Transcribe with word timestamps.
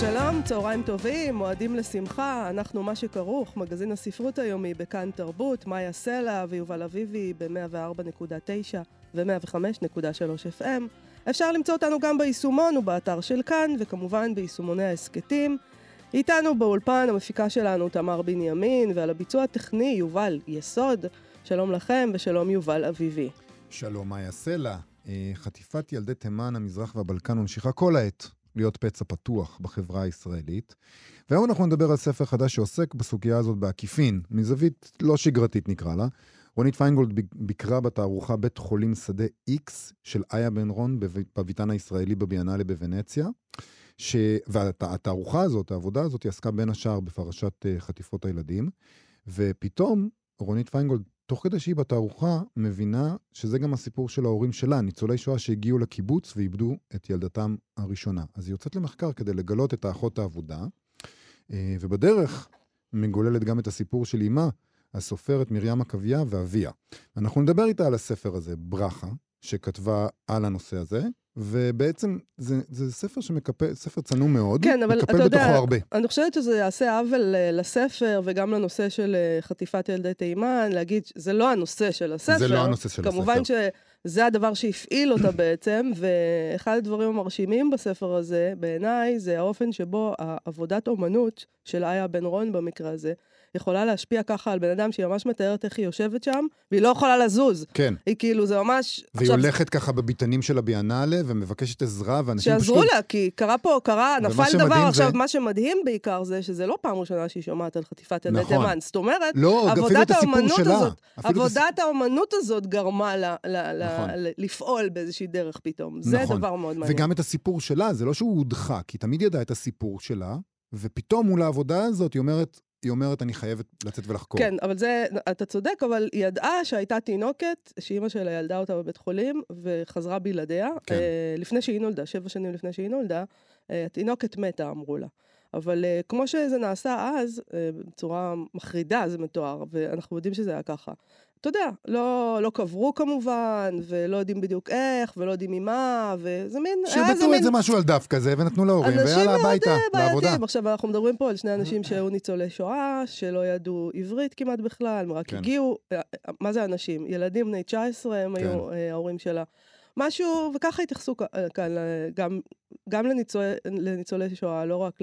שלום, 0.00 0.42
צהריים 0.42 0.82
טובים, 0.82 1.34
מועדים 1.34 1.76
לשמחה, 1.76 2.50
אנחנו 2.50 2.82
מה 2.82 2.96
שכרוך, 2.96 3.56
מגזין 3.56 3.92
הספרות 3.92 4.38
היומי 4.38 4.74
בכאן 4.74 5.10
תרבות, 5.10 5.66
מאיה 5.66 5.92
סלע 5.92 6.44
ויובל 6.48 6.82
אביבי 6.82 7.34
ב-104.9 7.38 8.76
ו-105.3 9.14 10.60
FM. 10.60 10.82
אפשר 11.30 11.52
למצוא 11.52 11.74
אותנו 11.74 11.98
גם 12.00 12.18
ביישומון 12.18 12.76
ובאתר 12.76 13.20
של 13.20 13.42
כאן, 13.46 13.70
וכמובן 13.78 14.34
ביישומוני 14.34 14.84
ההסכתים. 14.84 15.58
איתנו 16.14 16.58
באולפן 16.58 17.06
המפיקה 17.10 17.50
שלנו 17.50 17.88
תמר 17.88 18.22
בנימין, 18.22 18.92
ועל 18.94 19.10
הביצוע 19.10 19.42
הטכני 19.42 19.94
יובל 19.98 20.40
יסוד. 20.46 21.06
שלום 21.44 21.72
לכם 21.72 22.10
ושלום 22.14 22.50
יובל 22.50 22.84
אביבי. 22.84 23.30
שלום, 23.70 24.08
מאיה 24.08 24.32
סלע. 24.32 24.76
אה, 25.08 25.32
חטיפת 25.34 25.92
ילדי 25.92 26.14
תימן, 26.14 26.56
המזרח 26.56 26.96
והבלקן 26.96 27.38
ממשיכה 27.38 27.72
כל 27.72 27.96
העת 27.96 28.39
להיות 28.56 28.76
פצע 28.76 29.04
פתוח 29.08 29.58
בחברה 29.60 30.02
הישראלית. 30.02 30.74
והיום 31.30 31.44
אנחנו 31.44 31.66
נדבר 31.66 31.90
על 31.90 31.96
ספר 31.96 32.24
חדש 32.24 32.54
שעוסק 32.54 32.94
בסוגיה 32.94 33.38
הזאת 33.38 33.58
בעקיפין, 33.58 34.22
מזווית 34.30 34.92
לא 35.02 35.16
שגרתית 35.16 35.68
נקרא 35.68 35.94
לה. 35.94 36.08
רונית 36.56 36.74
פיינגולד 36.74 37.20
ביקרה 37.34 37.80
בתערוכה 37.80 38.36
בית 38.36 38.58
חולים 38.58 38.94
שדה 38.94 39.24
X 39.50 39.92
של 40.02 40.22
איה 40.32 40.50
בן 40.50 40.70
רון 40.70 41.00
בביתן 41.36 41.70
הישראלי 41.70 42.14
בביאנלה 42.14 42.64
בוונציה. 42.64 43.28
ש... 43.98 44.16
והתערוכה 44.46 45.42
הזאת, 45.42 45.70
העבודה 45.70 46.02
הזאת, 46.02 46.22
היא 46.22 46.30
עסקה 46.30 46.50
בין 46.50 46.68
השאר 46.68 47.00
בפרשת 47.00 47.64
uh, 47.64 47.80
חטיפות 47.80 48.24
הילדים, 48.24 48.70
ופתאום 49.26 50.08
רונית 50.38 50.68
פיינגולד, 50.68 51.02
תוך 51.30 51.42
כדי 51.42 51.60
שהיא 51.60 51.76
בתערוכה, 51.76 52.42
מבינה 52.56 53.16
שזה 53.32 53.58
גם 53.58 53.72
הסיפור 53.72 54.08
של 54.08 54.24
ההורים 54.24 54.52
שלה, 54.52 54.80
ניצולי 54.80 55.18
שואה 55.18 55.38
שהגיעו 55.38 55.78
לקיבוץ 55.78 56.32
ואיבדו 56.36 56.76
את 56.94 57.10
ילדתם 57.10 57.56
הראשונה. 57.76 58.24
אז 58.34 58.46
היא 58.46 58.52
יוצאת 58.54 58.76
למחקר 58.76 59.12
כדי 59.12 59.32
לגלות 59.32 59.74
את 59.74 59.84
האחות 59.84 60.18
האבודה, 60.18 60.58
uh, 60.62 61.54
ובדרך 61.80 62.48
מגוללת 62.92 63.44
גם 63.44 63.58
את 63.58 63.66
הסיפור 63.66 64.04
של 64.06 64.20
אימה, 64.20 64.48
הסופרת 64.94 65.50
מרים 65.50 65.80
עקביה 65.80 66.22
ואביה. 66.26 66.70
אנחנו 67.16 67.42
נדבר 67.42 67.64
איתה 67.64 67.86
על 67.86 67.94
הספר 67.94 68.34
הזה, 68.36 68.56
ברכה, 68.56 69.08
שכתבה 69.40 70.08
על 70.26 70.44
הנושא 70.44 70.76
הזה, 70.76 71.02
ובעצם 71.36 72.18
זה, 72.36 72.54
זה 72.68 72.92
ספר 72.92 73.20
שמקפל, 73.20 73.74
ספר 73.74 74.00
צנום 74.00 74.32
מאוד, 74.32 74.62
כן, 74.64 74.82
אבל 74.82 74.98
מקפל 74.98 75.16
אתה 75.16 75.24
יודע, 75.24 75.38
בתוכו 75.38 75.56
הרבה. 75.56 75.76
אני 75.92 76.08
חושבת 76.08 76.34
שזה 76.34 76.56
יעשה 76.56 76.98
עוול 76.98 77.34
אה, 77.34 77.50
לספר 77.52 78.20
וגם 78.24 78.50
לנושא 78.50 78.88
של 78.88 79.16
אה, 79.16 79.42
חטיפת 79.42 79.88
ילדי 79.88 80.14
תימן, 80.14 80.70
להגיד 80.72 81.06
שזה 81.06 81.32
לא 81.32 81.50
הנושא 81.50 81.90
של 81.90 82.12
הספר. 82.12 82.38
זה 82.38 82.48
לא 82.48 82.64
הנושא 82.64 82.88
של 82.88 83.02
כמובן 83.02 83.40
הספר. 83.40 83.68
שזה 84.06 84.26
הדבר 84.26 84.54
שהפעיל 84.54 85.12
אותה 85.12 85.30
בעצם, 85.30 85.90
ואחד 86.00 86.76
הדברים 86.76 87.08
המרשימים 87.08 87.70
בספר 87.70 88.14
הזה, 88.14 88.52
בעיניי, 88.58 89.20
זה 89.20 89.38
האופן 89.38 89.72
שבו 89.72 90.14
עבודת 90.44 90.88
אומנות 90.88 91.46
של 91.64 91.84
איה 91.84 92.06
בן 92.06 92.24
רון 92.24 92.52
במקרה 92.52 92.90
הזה, 92.90 93.12
יכולה 93.54 93.84
להשפיע 93.84 94.22
ככה 94.22 94.52
על 94.52 94.58
בן 94.58 94.70
אדם 94.70 94.92
שהיא 94.92 95.06
ממש 95.06 95.26
מתארת 95.26 95.64
איך 95.64 95.78
היא 95.78 95.86
יושבת 95.86 96.22
שם, 96.22 96.46
והיא 96.70 96.82
לא 96.82 96.88
יכולה 96.88 97.18
לזוז. 97.18 97.66
כן. 97.74 97.94
היא 98.06 98.16
כאילו, 98.18 98.46
זה 98.46 98.58
ממש... 98.58 99.04
והיא 99.14 99.30
הולכת 99.30 99.68
ככה 99.68 99.92
בביתנים 99.92 100.42
של 100.42 100.58
הביאנלה 100.58 101.16
ומבקשת 101.26 101.82
עזרה, 101.82 102.22
ואנשים 102.24 102.52
פשוט... 102.58 102.66
שיעזרו 102.66 102.82
לה, 102.94 103.02
כי 103.02 103.30
קרה 103.34 103.58
פה, 103.58 103.78
קרה, 103.84 104.16
נפל 104.22 104.58
דבר. 104.58 104.68
זה- 104.80 104.88
עכשיו, 104.88 105.10
מה 105.14 105.28
שמדהים 105.28 105.78
בעיקר 105.84 106.24
זה 106.24 106.42
שזה 106.42 106.66
לא 106.66 106.76
פעם 106.80 106.96
ראשונה 106.96 107.28
שהיא 107.28 107.42
שומעת 107.42 107.76
על 107.76 107.82
חטיפת 107.84 108.24
ילדי 108.24 108.40
נכון. 108.40 108.56
תימן. 108.56 108.78
זאת 108.80 108.96
אומרת, 108.96 109.34
לא, 109.34 109.70
עבודת 109.70 110.10
האומנות 110.10 110.50
שלה. 110.56 110.76
הזאת, 110.76 111.00
עבודת 111.16 111.78
האומנות 111.78 112.34
הזאת 112.36 112.66
גרמה 112.66 113.16
לה, 113.16 113.36
לה, 113.46 113.72
לה, 113.72 113.94
נכון. 113.96 114.10
ל- 114.10 114.28
לפעול 114.38 114.88
באיזושהי 114.88 115.26
דרך 115.26 115.58
פתאום. 115.62 116.02
זה 116.02 116.22
נכון. 116.22 116.38
דבר 116.38 116.56
מאוד 116.56 116.76
מעניין. 116.76 116.96
וגם 116.96 117.12
את 117.12 117.18
הסיפור 117.18 117.60
שלה, 117.60 117.94
זה 117.94 118.04
לא 118.04 118.14
שהוא 118.14 118.36
הודחק, 118.38 118.90
היא 118.92 119.00
תמיד 119.00 119.22
ידעה 119.22 119.42
את 119.42 119.50
הסיפור 119.50 120.00
שלה, 120.00 120.36
ופתאום 120.72 121.26
מול 121.26 121.42
העבודה 121.42 121.82
הזאת 121.84 122.14
היא 122.14 122.20
אומרת, 122.20 122.60
היא 122.82 122.90
אומרת, 122.90 123.22
אני 123.22 123.34
חייבת 123.34 123.66
לצאת 123.84 124.04
ולחקור. 124.06 124.40
כן, 124.40 124.54
אבל 124.62 124.78
זה, 124.78 125.06
אתה 125.30 125.46
צודק, 125.46 125.82
אבל 125.82 126.08
היא 126.12 126.26
ידעה 126.26 126.64
שהייתה 126.64 127.00
תינוקת, 127.00 127.72
שאימא 127.80 128.08
שלה 128.08 128.32
ילדה 128.32 128.58
אותה 128.58 128.76
בבית 128.76 128.96
חולים, 128.96 129.42
וחזרה 129.62 130.18
בלעדיה. 130.18 130.68
כן. 130.86 130.94
אה, 130.94 131.34
לפני 131.38 131.62
שהיא 131.62 131.80
נולדה, 131.80 132.06
שבע 132.06 132.28
שנים 132.28 132.52
לפני 132.52 132.72
שהיא 132.72 132.88
נולדה, 132.88 133.24
אה, 133.70 133.84
התינוקת 133.86 134.36
מתה, 134.36 134.70
אמרו 134.70 134.96
לה. 134.96 135.06
אבל 135.54 135.84
אה, 135.84 136.00
כמו 136.08 136.26
שזה 136.26 136.58
נעשה 136.58 137.10
אז, 137.14 137.42
אה, 137.54 137.70
בצורה 137.86 138.34
מחרידה 138.54 139.04
זה 139.08 139.18
מתואר, 139.18 139.64
ואנחנו 139.70 140.16
יודעים 140.16 140.34
שזה 140.34 140.50
היה 140.50 140.62
ככה. 140.62 140.92
אתה 141.40 141.48
יודע, 141.48 141.70
לא, 141.88 142.38
לא 142.42 142.50
קברו 142.54 142.94
כמובן, 142.94 143.78
ולא 143.88 144.16
יודעים 144.16 144.40
בדיוק 144.40 144.70
איך, 144.70 145.12
ולא 145.16 145.32
יודעים 145.32 145.50
ממה, 145.50 146.14
וזה 146.18 146.60
מין, 146.60 146.78
היה 146.94 147.10
איזה 147.10 147.28
מין... 147.28 147.44
משהו 147.52 147.76
על 147.76 147.82
דף 147.82 148.06
כזה, 148.10 148.34
ונתנו 148.38 148.64
להורים, 148.64 148.96
ויאללה, 148.96 149.34
הביתה, 149.34 149.70
אה, 149.70 149.78
לעבודה. 149.94 150.36
עכשיו, 150.42 150.68
אנחנו 150.68 150.88
מדברים 150.88 151.16
פה 151.16 151.30
על 151.30 151.36
שני 151.36 151.54
אנשים 151.54 151.82
שהיו 151.82 152.08
ניצולי 152.08 152.50
שואה, 152.50 153.02
שלא 153.06 153.46
ידעו 153.46 153.90
עברית 153.94 154.34
כמעט 154.34 154.60
בכלל, 154.60 155.04
הם 155.04 155.12
רק 155.12 155.26
כן. 155.26 155.36
הגיעו, 155.36 155.78
אה, 155.92 155.96
אה, 155.96 156.32
מה 156.40 156.52
זה 156.52 156.64
אנשים? 156.64 157.06
ילדים 157.06 157.46
בני 157.46 157.62
19 157.62 158.16
הם 158.16 158.36
כן. 158.36 158.46
היו 158.46 158.70
ההורים 158.72 159.18
שלה. 159.18 159.44
משהו, 160.00 160.52
וככה 160.54 160.82
התייחסו 160.82 161.14
אה, 161.34 161.48
כאן 161.54 161.76
אה, 161.78 162.08
גם, 162.14 162.40
גם 162.88 163.06
לניצולי, 163.06 163.54
לניצולי 163.64 164.36
שואה, 164.36 164.64
לא 164.66 164.76
רק 164.76 164.98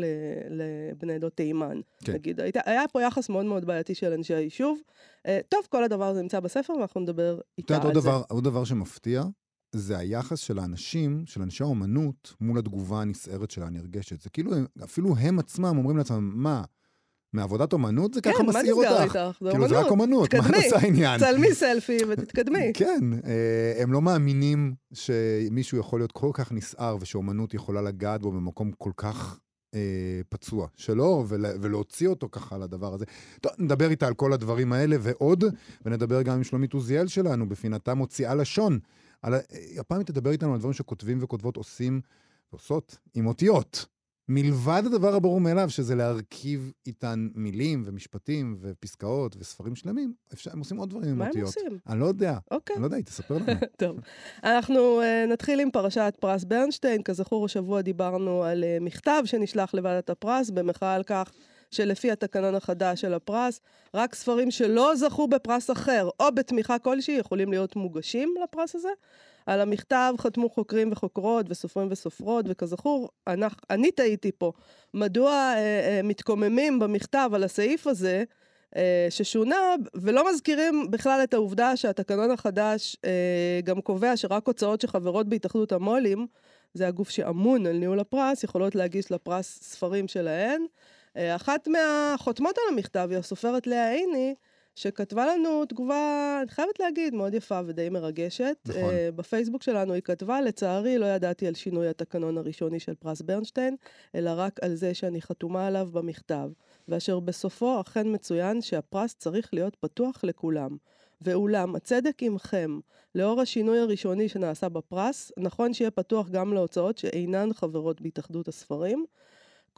לבני 0.49 1.13
עדות 1.13 1.33
תימן. 1.33 1.79
כן. 2.03 2.13
נגיד, 2.13 2.41
הייתה, 2.41 2.59
היה 2.65 2.87
פה 2.87 3.01
יחס 3.01 3.29
מאוד 3.29 3.45
מאוד 3.45 3.65
בעייתי 3.65 3.95
של 3.95 4.13
אנשי 4.13 4.33
היישוב. 4.33 4.79
אה, 5.27 5.39
טוב, 5.49 5.67
כל 5.69 5.83
הדבר 5.83 6.05
הזה 6.05 6.21
נמצא 6.21 6.39
בספר, 6.39 6.73
ואנחנו 6.73 7.01
נדבר 7.01 7.39
איתה 7.57 7.73
יודעת, 7.73 7.85
על 7.85 7.91
עוד 7.91 8.03
זה. 8.03 8.09
דבר, 8.09 8.23
עוד 8.29 8.43
דבר 8.43 8.63
שמפתיע, 8.63 9.23
זה 9.71 9.97
היחס 9.97 10.39
של 10.39 10.59
האנשים, 10.59 11.23
של 11.25 11.41
אנשי 11.41 11.63
האומנות, 11.63 12.33
מול 12.41 12.59
התגובה 12.59 13.01
הנסערת 13.01 13.51
שלה, 13.51 13.65
הנרגשת. 13.65 14.21
זה 14.21 14.29
כאילו, 14.29 14.51
אפילו 14.83 15.15
הם 15.17 15.39
עצמם 15.39 15.77
אומרים 15.77 15.97
לעצמם, 15.97 16.31
מה, 16.35 16.63
מעבודת 17.37 17.73
אומנות 17.73 18.13
זה 18.13 18.21
ככה 18.21 18.33
כן, 18.37 18.45
מה 18.45 18.49
מסעיר 18.49 18.75
נסגר 18.75 18.91
אותך? 18.91 19.15
איתך? 19.15 19.37
זה 19.41 19.51
כאילו, 19.51 19.67
זה 19.67 19.79
רק 19.79 19.91
אומנות, 19.91 20.33
מה 20.33 20.39
את 20.39 20.45
תתקדמי. 20.45 20.65
עושה 20.65 20.87
עניין? 20.87 21.19
צלמי 21.19 21.53
סלפי 21.53 21.97
ותתקדמי. 22.07 22.71
כן, 22.73 22.99
אה, 23.25 23.83
הם 23.83 23.91
לא 23.91 24.01
מאמינים 24.01 24.73
שמישהו 24.93 25.77
יכול 25.77 25.99
להיות 25.99 26.11
כל 26.11 26.29
כך 26.33 26.51
נסער 26.51 26.97
ושאומנות 26.99 27.53
יכולה 27.53 27.81
לגעת 27.81 28.21
בו 28.21 28.31
במקום 28.31 28.71
כל 28.77 28.91
כך 28.97 29.39
אה, 29.75 30.21
פצוע 30.29 30.67
שלו, 30.75 31.25
ול, 31.27 31.45
ולהוציא 31.61 32.07
אותו 32.07 32.29
ככה 32.31 32.57
לדבר 32.57 32.93
הזה. 32.93 33.05
טוב, 33.41 33.51
נדבר 33.57 33.89
איתה 33.89 34.07
על 34.07 34.13
כל 34.13 34.33
הדברים 34.33 34.73
האלה 34.73 34.95
ועוד, 34.99 35.43
ונדבר 35.85 36.21
גם 36.21 36.35
עם 36.35 36.43
שלומית 36.43 36.73
עוזיאל 36.73 37.07
שלנו, 37.07 37.49
בפינתה 37.49 37.93
מוציאה 37.93 38.35
לשון. 38.35 38.79
על, 39.21 39.33
אה, 39.33 39.39
הפעם 39.79 39.97
היא 39.97 40.05
תדבר 40.05 40.31
איתנו 40.31 40.53
על 40.53 40.59
דברים 40.59 40.73
שכותבים 40.73 41.17
וכותבות 41.21 41.57
עושים 41.57 42.01
ועושות 42.51 42.97
עם 43.13 43.27
אותיות. 43.27 43.85
מלבד 44.29 44.81
הדבר 44.85 45.15
הברור 45.15 45.41
מאליו, 45.41 45.69
שזה 45.69 45.95
להרכיב 45.95 46.71
איתן 46.87 47.27
מילים 47.35 47.83
ומשפטים 47.85 48.57
ופסקאות 48.61 49.35
וספרים 49.39 49.75
שלמים, 49.75 50.13
אפשר, 50.33 50.51
הם 50.53 50.59
עושים 50.59 50.77
עוד 50.77 50.89
דברים 50.89 51.09
עם 51.09 51.17
מה 51.17 51.23
הם 51.23 51.29
אותיות. 51.29 51.47
עושים? 51.47 51.79
אני 51.87 51.99
לא 51.99 52.05
יודע. 52.05 52.37
אוקיי. 52.51 52.75
אני 52.75 52.81
לא 52.81 52.87
יודע, 52.87 52.97
היא 52.97 53.05
תספר 53.05 53.35
לנו. 53.35 53.45
טוב, 53.77 53.99
אנחנו 54.43 55.01
uh, 55.01 55.31
נתחיל 55.31 55.59
עם 55.59 55.71
פרשת 55.71 56.13
פרס 56.19 56.43
ברנשטיין. 56.43 57.03
כזכור, 57.03 57.45
השבוע 57.45 57.81
דיברנו 57.81 58.43
על 58.43 58.63
uh, 58.63 58.83
מכתב 58.83 59.21
שנשלח 59.25 59.73
לוועדת 59.73 60.09
הפרס 60.09 60.49
במחאה 60.49 60.95
על 60.95 61.03
כך 61.03 61.31
שלפי 61.71 62.11
התקנון 62.11 62.55
החדש 62.55 63.01
של 63.01 63.13
הפרס, 63.13 63.59
רק 63.93 64.15
ספרים 64.15 64.51
שלא 64.51 64.95
זכו 64.95 65.27
בפרס 65.27 65.71
אחר 65.71 66.09
או 66.19 66.25
בתמיכה 66.35 66.79
כלשהי 66.79 67.15
יכולים 67.15 67.49
להיות 67.49 67.75
מוגשים 67.75 68.33
לפרס 68.43 68.75
הזה. 68.75 68.89
על 69.47 69.61
המכתב 69.61 70.13
חתמו 70.17 70.49
חוקרים 70.49 70.91
וחוקרות 70.91 71.45
וסופרים 71.49 71.87
וסופרות, 71.91 72.45
וכזכור, 72.47 73.09
אני, 73.27 73.45
אני 73.69 73.91
טעיתי 73.91 74.31
פה. 74.37 74.51
מדוע 74.93 75.31
אה, 75.31 75.57
אה, 75.57 76.01
מתקוממים 76.03 76.79
במכתב 76.79 77.29
על 77.33 77.43
הסעיף 77.43 77.87
הזה, 77.87 78.23
אה, 78.75 79.07
ששונה, 79.09 79.75
ולא 79.95 80.31
מזכירים 80.31 80.91
בכלל 80.91 81.19
את 81.23 81.33
העובדה 81.33 81.77
שהתקנון 81.77 82.31
החדש 82.31 82.97
אה, 83.05 83.59
גם 83.63 83.81
קובע 83.81 84.17
שרק 84.17 84.47
הוצאות 84.47 84.81
שחברות 84.81 85.29
בהתאחדות 85.29 85.71
המו"לים, 85.71 86.27
זה 86.73 86.87
הגוף 86.87 87.09
שאמון 87.09 87.65
על 87.65 87.77
ניהול 87.77 87.99
הפרס, 87.99 88.43
יכולות 88.43 88.75
להגיש 88.75 89.11
לפרס 89.11 89.59
ספרים 89.61 90.07
שלהן. 90.07 90.65
אה, 91.17 91.35
אחת 91.35 91.67
מהחותמות 91.67 92.57
על 92.57 92.73
המכתב 92.73 93.07
היא 93.09 93.17
הסופרת 93.17 93.67
לאה 93.67 93.91
עיני, 93.91 94.35
שכתבה 94.77 95.25
לנו 95.25 95.65
תגובה, 95.65 96.37
אני 96.41 96.49
חייבת 96.49 96.79
להגיד, 96.79 97.13
מאוד 97.13 97.33
יפה 97.33 97.59
ודי 97.65 97.89
מרגשת. 97.89 98.57
נכון. 98.65 98.81
Uh, 98.81 99.11
בפייסבוק 99.15 99.63
שלנו 99.63 99.93
היא 99.93 100.01
כתבה, 100.01 100.41
לצערי 100.41 100.97
לא 100.97 101.05
ידעתי 101.05 101.47
על 101.47 101.53
שינוי 101.53 101.87
התקנון 101.87 102.37
הראשוני 102.37 102.79
של 102.79 102.95
פרס 102.95 103.21
ברנשטיין, 103.21 103.75
אלא 104.15 104.31
רק 104.35 104.59
על 104.61 104.75
זה 104.75 104.93
שאני 104.93 105.21
חתומה 105.21 105.67
עליו 105.67 105.89
במכתב, 105.91 106.49
ואשר 106.87 107.19
בסופו 107.19 107.81
אכן 107.81 108.13
מצוין 108.13 108.61
שהפרס 108.61 109.15
צריך 109.15 109.53
להיות 109.53 109.75
פתוח 109.75 110.23
לכולם. 110.23 110.77
ואולם, 111.21 111.75
הצדק 111.75 112.23
עמכם, 112.23 112.79
לאור 113.15 113.41
השינוי 113.41 113.79
הראשוני 113.79 114.29
שנעשה 114.29 114.69
בפרס, 114.69 115.31
נכון 115.37 115.73
שיהיה 115.73 115.91
פתוח 115.91 116.29
גם 116.29 116.53
להוצאות 116.53 116.97
שאינן 116.97 117.53
חברות 117.53 118.01
בהתאחדות 118.01 118.47
הספרים. 118.47 119.05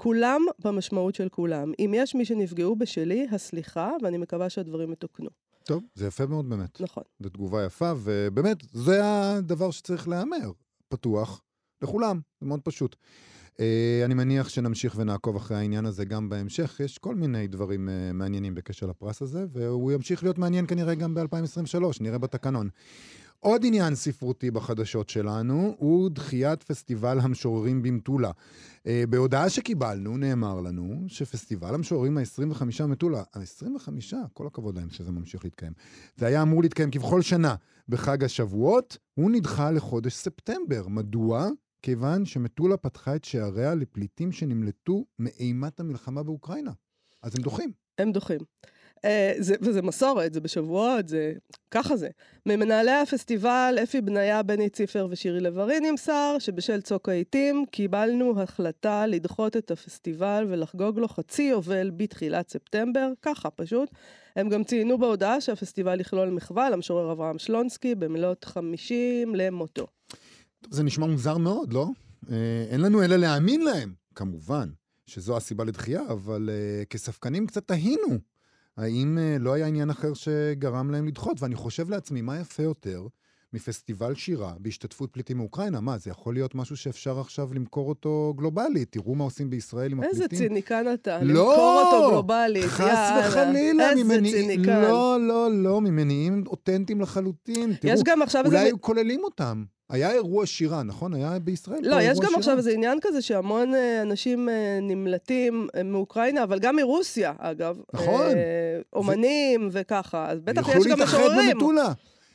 כולם 0.02 0.42
במשמעות 0.64 1.16
של 1.16 1.30
כולם. 1.30 1.72
אם 1.80 1.92
יש 1.96 2.16
מי 2.16 2.26
שנפגעו 2.26 2.76
בשלי, 2.76 3.28
הסליחה, 3.32 3.92
ואני 4.02 4.18
מקווה 4.18 4.50
שהדברים 4.50 4.92
יתוקנו. 4.92 5.30
טוב, 5.64 5.84
זה 5.96 6.08
יפה 6.08 6.26
מאוד 6.26 6.50
באמת. 6.50 6.82
נכון. 6.82 7.04
זו 7.20 7.30
תגובה 7.30 7.66
יפה, 7.66 7.92
ובאמת, 7.98 8.58
זה 8.72 9.00
הדבר 9.04 9.72
שצריך 9.72 10.08
להיאמר. 10.08 10.52
פתוח 10.90 11.42
לכולם, 11.82 12.20
זה 12.42 12.48
מאוד 12.48 12.62
פשוט. 12.62 12.96
אה, 13.60 14.02
אני 14.06 14.14
מניח 14.14 14.50
שנמשיך 14.50 14.96
ונעקוב 14.98 15.36
אחרי 15.36 15.58
העניין 15.58 15.86
הזה 15.86 16.06
גם 16.06 16.30
בהמשך. 16.30 16.80
יש 16.84 16.98
כל 16.98 17.16
מיני 17.16 17.48
דברים 17.48 17.90
אה, 17.90 18.12
מעניינים 18.14 18.56
בקשר 18.56 18.86
לפרס 18.86 19.22
הזה, 19.22 19.46
והוא 19.52 19.92
ימשיך 19.92 20.24
להיות 20.24 20.38
מעניין 20.38 20.68
כנראה 20.68 20.96
גם 20.96 21.14
ב-2023, 21.14 21.84
נראה 22.02 22.18
בתקנון. 22.18 22.70
עוד 23.40 23.66
עניין 23.66 23.96
ספרותי 23.96 24.52
בחדשות 24.52 25.10
שלנו 25.10 25.76
הוא 25.78 26.10
דחיית 26.10 26.64
פסטיבל 26.64 27.20
המשוררים 27.20 27.82
במטולה. 27.82 28.32
אה, 28.88 29.04
בהודעה 29.10 29.50
שקיבלנו 29.50 30.18
נאמר 30.18 30.62
לנו 30.62 31.04
שפסטיבל 31.08 31.76
המשוררים 31.76 32.18
ה-25 32.18 32.86
מטולה, 32.88 33.24
ה-25, 33.34 34.16
כל 34.34 34.48
הכבוד 34.48 34.76
להם 34.78 34.90
שזה 34.90 35.12
ממשיך 35.12 35.44
להתקיים. 35.44 35.74
זה 36.18 36.26
היה 36.26 36.42
אמור 36.42 36.62
להתקיים 36.62 36.92
כבכל 36.92 37.22
שנה 37.22 37.56
בחג 37.90 38.24
השבועות, 38.24 38.98
הוא 39.14 39.32
נדחה 39.32 39.72
לחודש 39.72 40.14
ספטמבר. 40.14 40.88
מדוע? 40.88 41.50
כיוון 41.82 42.26
שמטולה 42.26 42.78
פתחה 42.78 43.16
את 43.16 43.24
שעריה 43.24 43.76
לפליטים 43.76 44.32
שנמלטו 44.32 45.06
מאימת 45.20 45.80
המלחמה 45.80 46.24
באוקראינה. 46.24 46.72
אז 47.24 47.36
הם 47.36 47.42
דוחים. 47.42 47.72
הם 47.98 48.12
דוחים. 48.12 48.40
Uh, 49.00 49.10
זה, 49.40 49.56
וזה 49.62 49.82
מסורת, 49.82 50.34
זה 50.34 50.42
בשבועות, 50.42 51.08
זה... 51.08 51.34
ככה 51.72 51.98
זה. 51.98 52.10
ממנהלי 52.46 52.92
הפסטיבל, 52.92 53.76
אפי 53.84 54.02
בניה, 54.02 54.44
בני 54.44 54.70
ציפר 54.70 55.08
ושירי 55.10 55.40
לב-ארי 55.40 55.80
נמסר 55.80 56.36
שבשל 56.40 56.82
צוק 56.82 57.10
העיתים 57.10 57.66
קיבלנו 57.72 58.42
החלטה 58.42 59.08
לדחות 59.08 59.58
את 59.58 59.72
הפסטיבל 59.72 60.46
ולחגוג 60.50 61.00
לו 61.00 61.08
חצי 61.08 61.42
יובל 61.42 61.92
בתחילת 61.98 62.50
ספטמבר, 62.50 63.12
ככה 63.22 63.50
פשוט. 63.50 63.90
הם 64.36 64.50
גם 64.50 64.64
ציינו 64.64 64.98
בהודעה 64.98 65.42
שהפסטיבל 65.42 66.00
יכלול 66.00 66.30
מחווה 66.30 66.70
למשורר 66.70 67.12
אברהם 67.12 67.40
שלונסקי 67.40 67.96
במלאת 67.96 68.44
50 68.46 69.36
למותו. 69.36 69.88
זה 70.70 70.84
נשמע 70.84 71.06
מוזר 71.06 71.38
מאוד, 71.38 71.74
לא? 71.74 71.88
אה, 72.32 72.66
אין 72.70 72.82
לנו 72.82 73.04
אלא 73.04 73.16
להאמין 73.16 73.62
להם, 73.62 73.94
כמובן, 74.16 74.70
שזו 75.06 75.38
הסיבה 75.38 75.64
לדחייה, 75.64 76.02
אבל 76.10 76.50
אה, 76.52 76.86
כספקנים 76.86 77.48
קצת 77.48 77.68
תהינו. 77.68 78.29
האם 78.80 79.18
אה, 79.18 79.38
לא 79.40 79.54
היה 79.54 79.68
עניין 79.68 79.90
אחר 79.90 80.14
שגרם 80.14 80.92
להם 80.92 81.08
לדחות? 81.08 81.42
ואני 81.42 81.56
חושב 81.56 81.90
לעצמי, 81.90 82.22
מה 82.22 82.40
יפה 82.40 82.64
יותר 82.64 83.08
מפסטיבל 83.54 84.16
שירה 84.16 84.54
בהשתתפות 84.60 85.10
פליטים 85.14 85.38
מאוקראינה? 85.38 85.80
מה, 85.82 85.98
זה 85.98 86.10
יכול 86.10 86.34
להיות 86.34 86.56
משהו 86.56 86.78
שאפשר 86.78 87.20
עכשיו 87.20 87.54
למכור 87.54 87.90
אותו 87.90 88.34
גלובלית? 88.38 88.92
תראו 88.92 89.16
מה 89.16 89.24
עושים 89.24 89.50
בישראל 89.50 89.92
עם 89.92 90.04
איזה 90.04 90.26
הפליטים. 90.26 90.48
ציניקן 90.48 90.94
אתה, 90.94 91.24
לא! 91.24 91.50
למכור 91.50 91.82
אותו 91.84 92.10
גלובלית, 92.10 92.66
חס 92.66 92.80
יאללה. 92.80 93.28
וחלילה, 93.30 93.90
איזה 93.90 94.04
ממניעים, 94.04 94.48
ציניקן. 94.48 94.82
לא, 94.82 95.18
לא, 95.22 95.52
לא, 95.52 95.82
ממניעים 95.82 96.44
אותנטיים 96.48 97.02
לחלוטין. 97.02 97.74
תראו, 97.74 97.94
יש 97.94 98.02
גם 98.06 98.22
עכשיו 98.22 98.46
אולי 98.46 98.58
איזה... 98.58 98.68
היו 98.68 98.82
כוללים 98.82 99.24
אותם. 99.24 99.64
היה 99.90 100.12
אירוע 100.12 100.46
שירה, 100.46 100.84
נכון? 100.84 101.14
היה 101.14 101.40
בישראל 101.40 101.80
לא, 101.84 102.02
יש 102.02 102.20
גם 102.20 102.26
שירה. 102.26 102.38
עכשיו 102.38 102.58
איזה 102.58 102.72
עניין 102.72 102.98
כזה 103.02 103.22
שהמון 103.22 103.76
אה, 103.76 104.02
אנשים 104.02 104.50
אה, 104.50 104.80
נמלטים 104.82 105.68
אה, 105.76 105.84
מאוקראינה, 105.84 106.44
אבל 106.44 106.60
גם 106.60 106.76
מרוסיה, 106.76 107.34
אגב. 107.38 107.78
נכון. 107.94 108.28
אומנים 108.94 109.70
וככה, 109.72 110.30
אז 110.30 110.40
בטח 110.40 110.68
יוכלו 110.68 110.82
יש 110.82 110.88
גם 110.88 111.00
להתאחד 111.00 111.18
משוררים. 111.18 111.50
במטולה. 111.52 111.92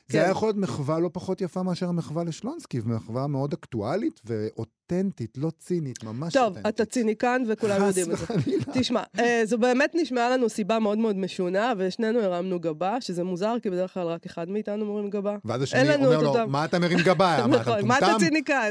זה 0.09 0.19
כן. 0.19 0.25
היה 0.25 0.31
יכול 0.31 0.49
להיות 0.49 0.57
מחווה 0.57 0.99
לא 0.99 1.11
פחות 1.13 1.41
יפה 1.41 1.63
מאשר 1.63 1.89
המחווה 1.89 2.25
לשלונסקי, 2.25 2.81
ומחווה 2.85 3.27
מאוד 3.27 3.53
אקטואלית 3.53 4.21
ואותנטית, 4.25 5.39
לא 5.39 5.51
צינית, 5.59 6.05
ממש 6.05 6.33
טוב, 6.33 6.45
אותנטית. 6.45 6.67
אתה 6.67 6.85
ציניקן 6.85 7.43
וכולם 7.49 7.83
יודעים 7.87 8.11
את 8.11 8.17
חס 8.17 8.29
זה. 8.29 8.35
וחלילה. 8.35 8.65
תשמע, 8.73 9.03
אה, 9.19 9.43
זו 9.45 9.59
באמת 9.59 9.91
נשמעה 9.95 10.31
לנו 10.31 10.49
סיבה 10.49 10.79
מאוד 10.79 10.99
מאוד 10.99 11.17
משונה, 11.17 11.73
ושנינו 11.79 12.21
הרמנו 12.21 12.61
גבה, 12.61 13.01
שזה 13.01 13.25
מוזר, 13.25 13.57
כי 13.63 13.71
בדרך 13.71 13.95
כלל 13.95 14.07
רק 14.07 14.27
אחד 14.27 14.49
מאיתנו 14.49 14.95
מרים 14.95 15.11
גבה. 15.11 15.37
ואז 15.45 15.63
השני 15.63 15.95
אומר 15.95 16.23
לו. 16.23 16.35
מה 16.49 16.65
אתה 16.65 16.79
מרים 16.79 16.99
גבה? 17.05 17.47
מה, 17.47 17.57
אתה 17.57 17.61
נכון, 17.61 17.89
מה 17.89 17.99
אתה? 17.99 18.13
ציניקן? 18.19 18.71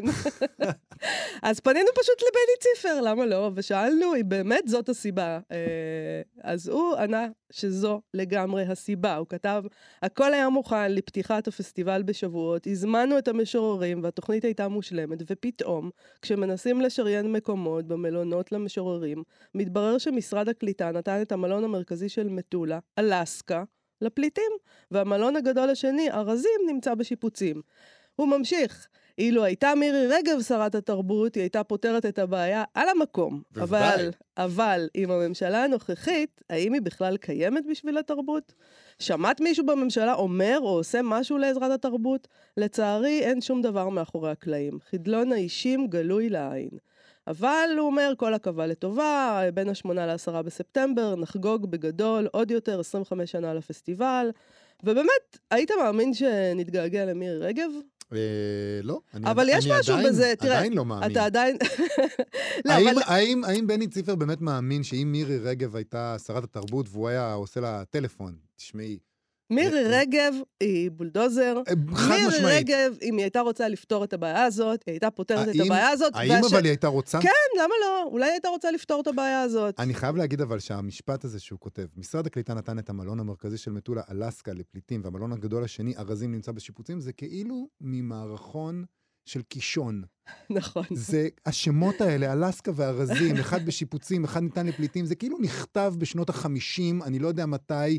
אז 1.43 1.59
פנינו 1.59 1.89
פשוט 1.95 2.21
לבני 2.21 2.57
ציפר, 2.59 3.01
למה 3.01 3.25
לא? 3.25 3.51
ושאלנו 3.55 4.15
אם 4.15 4.29
באמת 4.29 4.67
זאת 4.67 4.89
הסיבה. 4.89 5.39
אה, 5.51 6.21
אז 6.43 6.67
הוא 6.67 6.95
ענה 6.95 7.27
שזו 7.51 8.01
לגמרי 8.13 8.63
הסיבה. 8.63 9.15
הוא 9.15 9.27
כתב, 9.27 9.63
הכל 10.01 10.33
היה 10.33 10.49
מוכן 10.49 10.91
לפתיחת 10.91 11.47
הפסטיבל 11.47 12.03
בשבועות, 12.03 12.67
הזמנו 12.67 13.17
את 13.17 13.27
המשוררים 13.27 14.03
והתוכנית 14.03 14.43
הייתה 14.43 14.67
מושלמת, 14.67 15.19
ופתאום, 15.29 15.89
כשמנסים 16.21 16.81
לשריין 16.81 17.31
מקומות 17.31 17.87
במלונות 17.87 18.51
למשוררים, 18.51 19.23
מתברר 19.55 19.97
שמשרד 19.97 20.49
הקליטה 20.49 20.91
נתן 20.91 21.21
את 21.21 21.31
המלון 21.31 21.63
המרכזי 21.63 22.09
של 22.09 22.29
מטולה, 22.29 22.79
אלסקה, 22.99 23.63
לפליטים, 24.01 24.51
והמלון 24.91 25.35
הגדול 25.35 25.69
השני, 25.69 26.11
ארזים, 26.11 26.61
נמצא 26.67 26.95
בשיפוצים. 26.95 27.61
הוא 28.15 28.27
ממשיך. 28.27 28.87
אילו 29.17 29.43
הייתה 29.43 29.75
מירי 29.75 30.07
רגב 30.07 30.41
שרת 30.41 30.75
התרבות, 30.75 31.35
היא 31.35 31.41
הייתה 31.41 31.63
פותרת 31.63 32.05
את 32.05 32.19
הבעיה 32.19 32.63
על 32.73 32.89
המקום. 32.89 33.41
בוודאי. 33.51 33.93
אבל, 33.93 34.09
אבל, 34.37 34.87
עם 34.93 35.11
הממשלה 35.11 35.63
הנוכחית, 35.63 36.41
האם 36.49 36.73
היא 36.73 36.81
בכלל 36.81 37.17
קיימת 37.17 37.63
בשביל 37.69 37.97
התרבות? 37.97 38.53
שמעת 38.99 39.41
מישהו 39.41 39.65
בממשלה 39.65 40.13
אומר 40.13 40.59
או 40.61 40.69
עושה 40.69 40.99
משהו 41.03 41.37
לעזרת 41.37 41.71
התרבות? 41.71 42.27
לצערי, 42.57 43.19
אין 43.19 43.41
שום 43.41 43.61
דבר 43.61 43.89
מאחורי 43.89 44.31
הקלעים. 44.31 44.79
חדלון 44.91 45.31
האישים 45.31 45.87
גלוי 45.87 46.29
לעין. 46.29 46.69
אבל 47.27 47.69
הוא 47.77 47.87
אומר, 47.87 48.13
כל 48.17 48.33
עכבה 48.33 48.67
לטובה, 48.67 49.41
בין 49.53 49.69
השמונה 49.69 50.05
לעשרה 50.05 50.41
בספטמבר, 50.41 51.15
נחגוג 51.15 51.71
בגדול 51.71 52.27
עוד 52.31 52.51
יותר 52.51 52.79
25 52.79 53.31
שנה 53.31 53.53
לפסטיבל. 53.53 54.29
ובאמת, 54.83 55.37
היית 55.51 55.71
מאמין 55.79 56.13
שנתגעגע 56.13 57.05
למירי 57.05 57.37
רגב? 57.37 57.71
לא. 58.83 58.99
אני 59.13 59.31
אבל 59.31 59.47
יש 59.49 59.65
אני 59.65 59.79
משהו 59.79 59.97
בזה, 60.05 60.33
תראה, 60.39 60.57
עדיין 60.57 60.73
לא 60.73 60.85
מאמין. 60.85 61.11
אתה 61.11 61.25
עדיין... 61.25 61.57
לא, 62.65 62.73
אבל... 62.73 63.01
האם 63.43 63.67
בני 63.67 63.87
ציפר 63.87 64.15
באמת 64.15 64.41
מאמין 64.41 64.83
שאם 64.83 65.09
מירי 65.11 65.37
רגב 65.37 65.75
הייתה 65.75 66.15
שרת 66.25 66.43
התרבות 66.43 66.85
והוא 66.91 67.07
היה 67.07 67.33
עושה 67.33 67.59
לה 67.59 67.83
טלפון, 67.85 68.35
תשמעי, 68.55 68.97
מירי 69.55 69.83
רגב 69.83 70.33
היא 70.59 70.91
בולדוזר. 70.91 71.57
אה, 71.67 71.73
חד 71.95 72.09
מירי 72.09 72.27
משמעית. 72.27 72.69
רגב, 72.69 72.97
אם 73.01 73.17
היא 73.17 73.23
הייתה 73.23 73.39
רוצה 73.41 73.67
לפתור 73.67 74.03
את 74.03 74.13
הבעיה 74.13 74.43
הזאת, 74.43 74.79
היא 74.85 74.93
הייתה 74.93 75.11
פותרת 75.11 75.49
את 75.49 75.61
הבעיה 75.65 75.89
הזאת. 75.89 76.11
האם 76.15 76.31
והש- 76.31 76.53
אבל 76.53 76.63
היא 76.63 76.69
הייתה 76.69 76.87
רוצה? 76.87 77.19
כן, 77.21 77.29
למה 77.57 77.73
לא? 77.81 78.03
אולי 78.11 78.25
היא 78.25 78.31
הייתה 78.31 78.49
רוצה 78.49 78.71
לפתור 78.71 79.01
את 79.01 79.07
הבעיה 79.07 79.41
הזאת. 79.41 79.79
אני 79.79 79.93
חייב 79.93 80.15
להגיד 80.15 80.41
אבל 80.41 80.59
שהמשפט 80.59 81.23
הזה 81.25 81.39
שהוא 81.39 81.59
כותב, 81.59 81.85
משרד 81.97 82.27
הקליטה 82.27 82.53
נתן 82.53 82.79
את 82.79 82.89
המלון 82.89 83.19
המרכזי 83.19 83.57
של 83.57 83.71
מטולה, 83.71 84.01
אלסקה, 84.11 84.53
לפליטים, 84.53 85.01
והמלון 85.03 85.31
הגדול 85.33 85.63
השני, 85.63 85.97
ארזים, 85.97 86.31
נמצא 86.31 86.51
בשיפוצים, 86.51 86.99
זה 86.99 87.13
כאילו 87.13 87.67
ממערכון 87.81 88.83
של 89.25 89.41
קישון. 89.41 90.03
נכון. 90.49 90.83
זה, 90.91 91.27
השמות 91.45 92.01
האלה, 92.01 92.33
אלסקה 92.33 92.71
וארזים, 92.75 93.35
אחד 93.35 93.65
בשיפוצים, 93.67 94.23
אחד 94.23 94.43
ניתן 94.43 94.67
לפליטים, 94.67 95.05
זה 95.05 95.15
כאילו 95.15 95.37
נכתב 95.41 95.93
בשנות 95.97 96.29
החמישים, 96.29 97.03
אני 97.03 97.19
לא 97.19 97.27
יודע 97.27 97.45
מתי, 97.45 97.97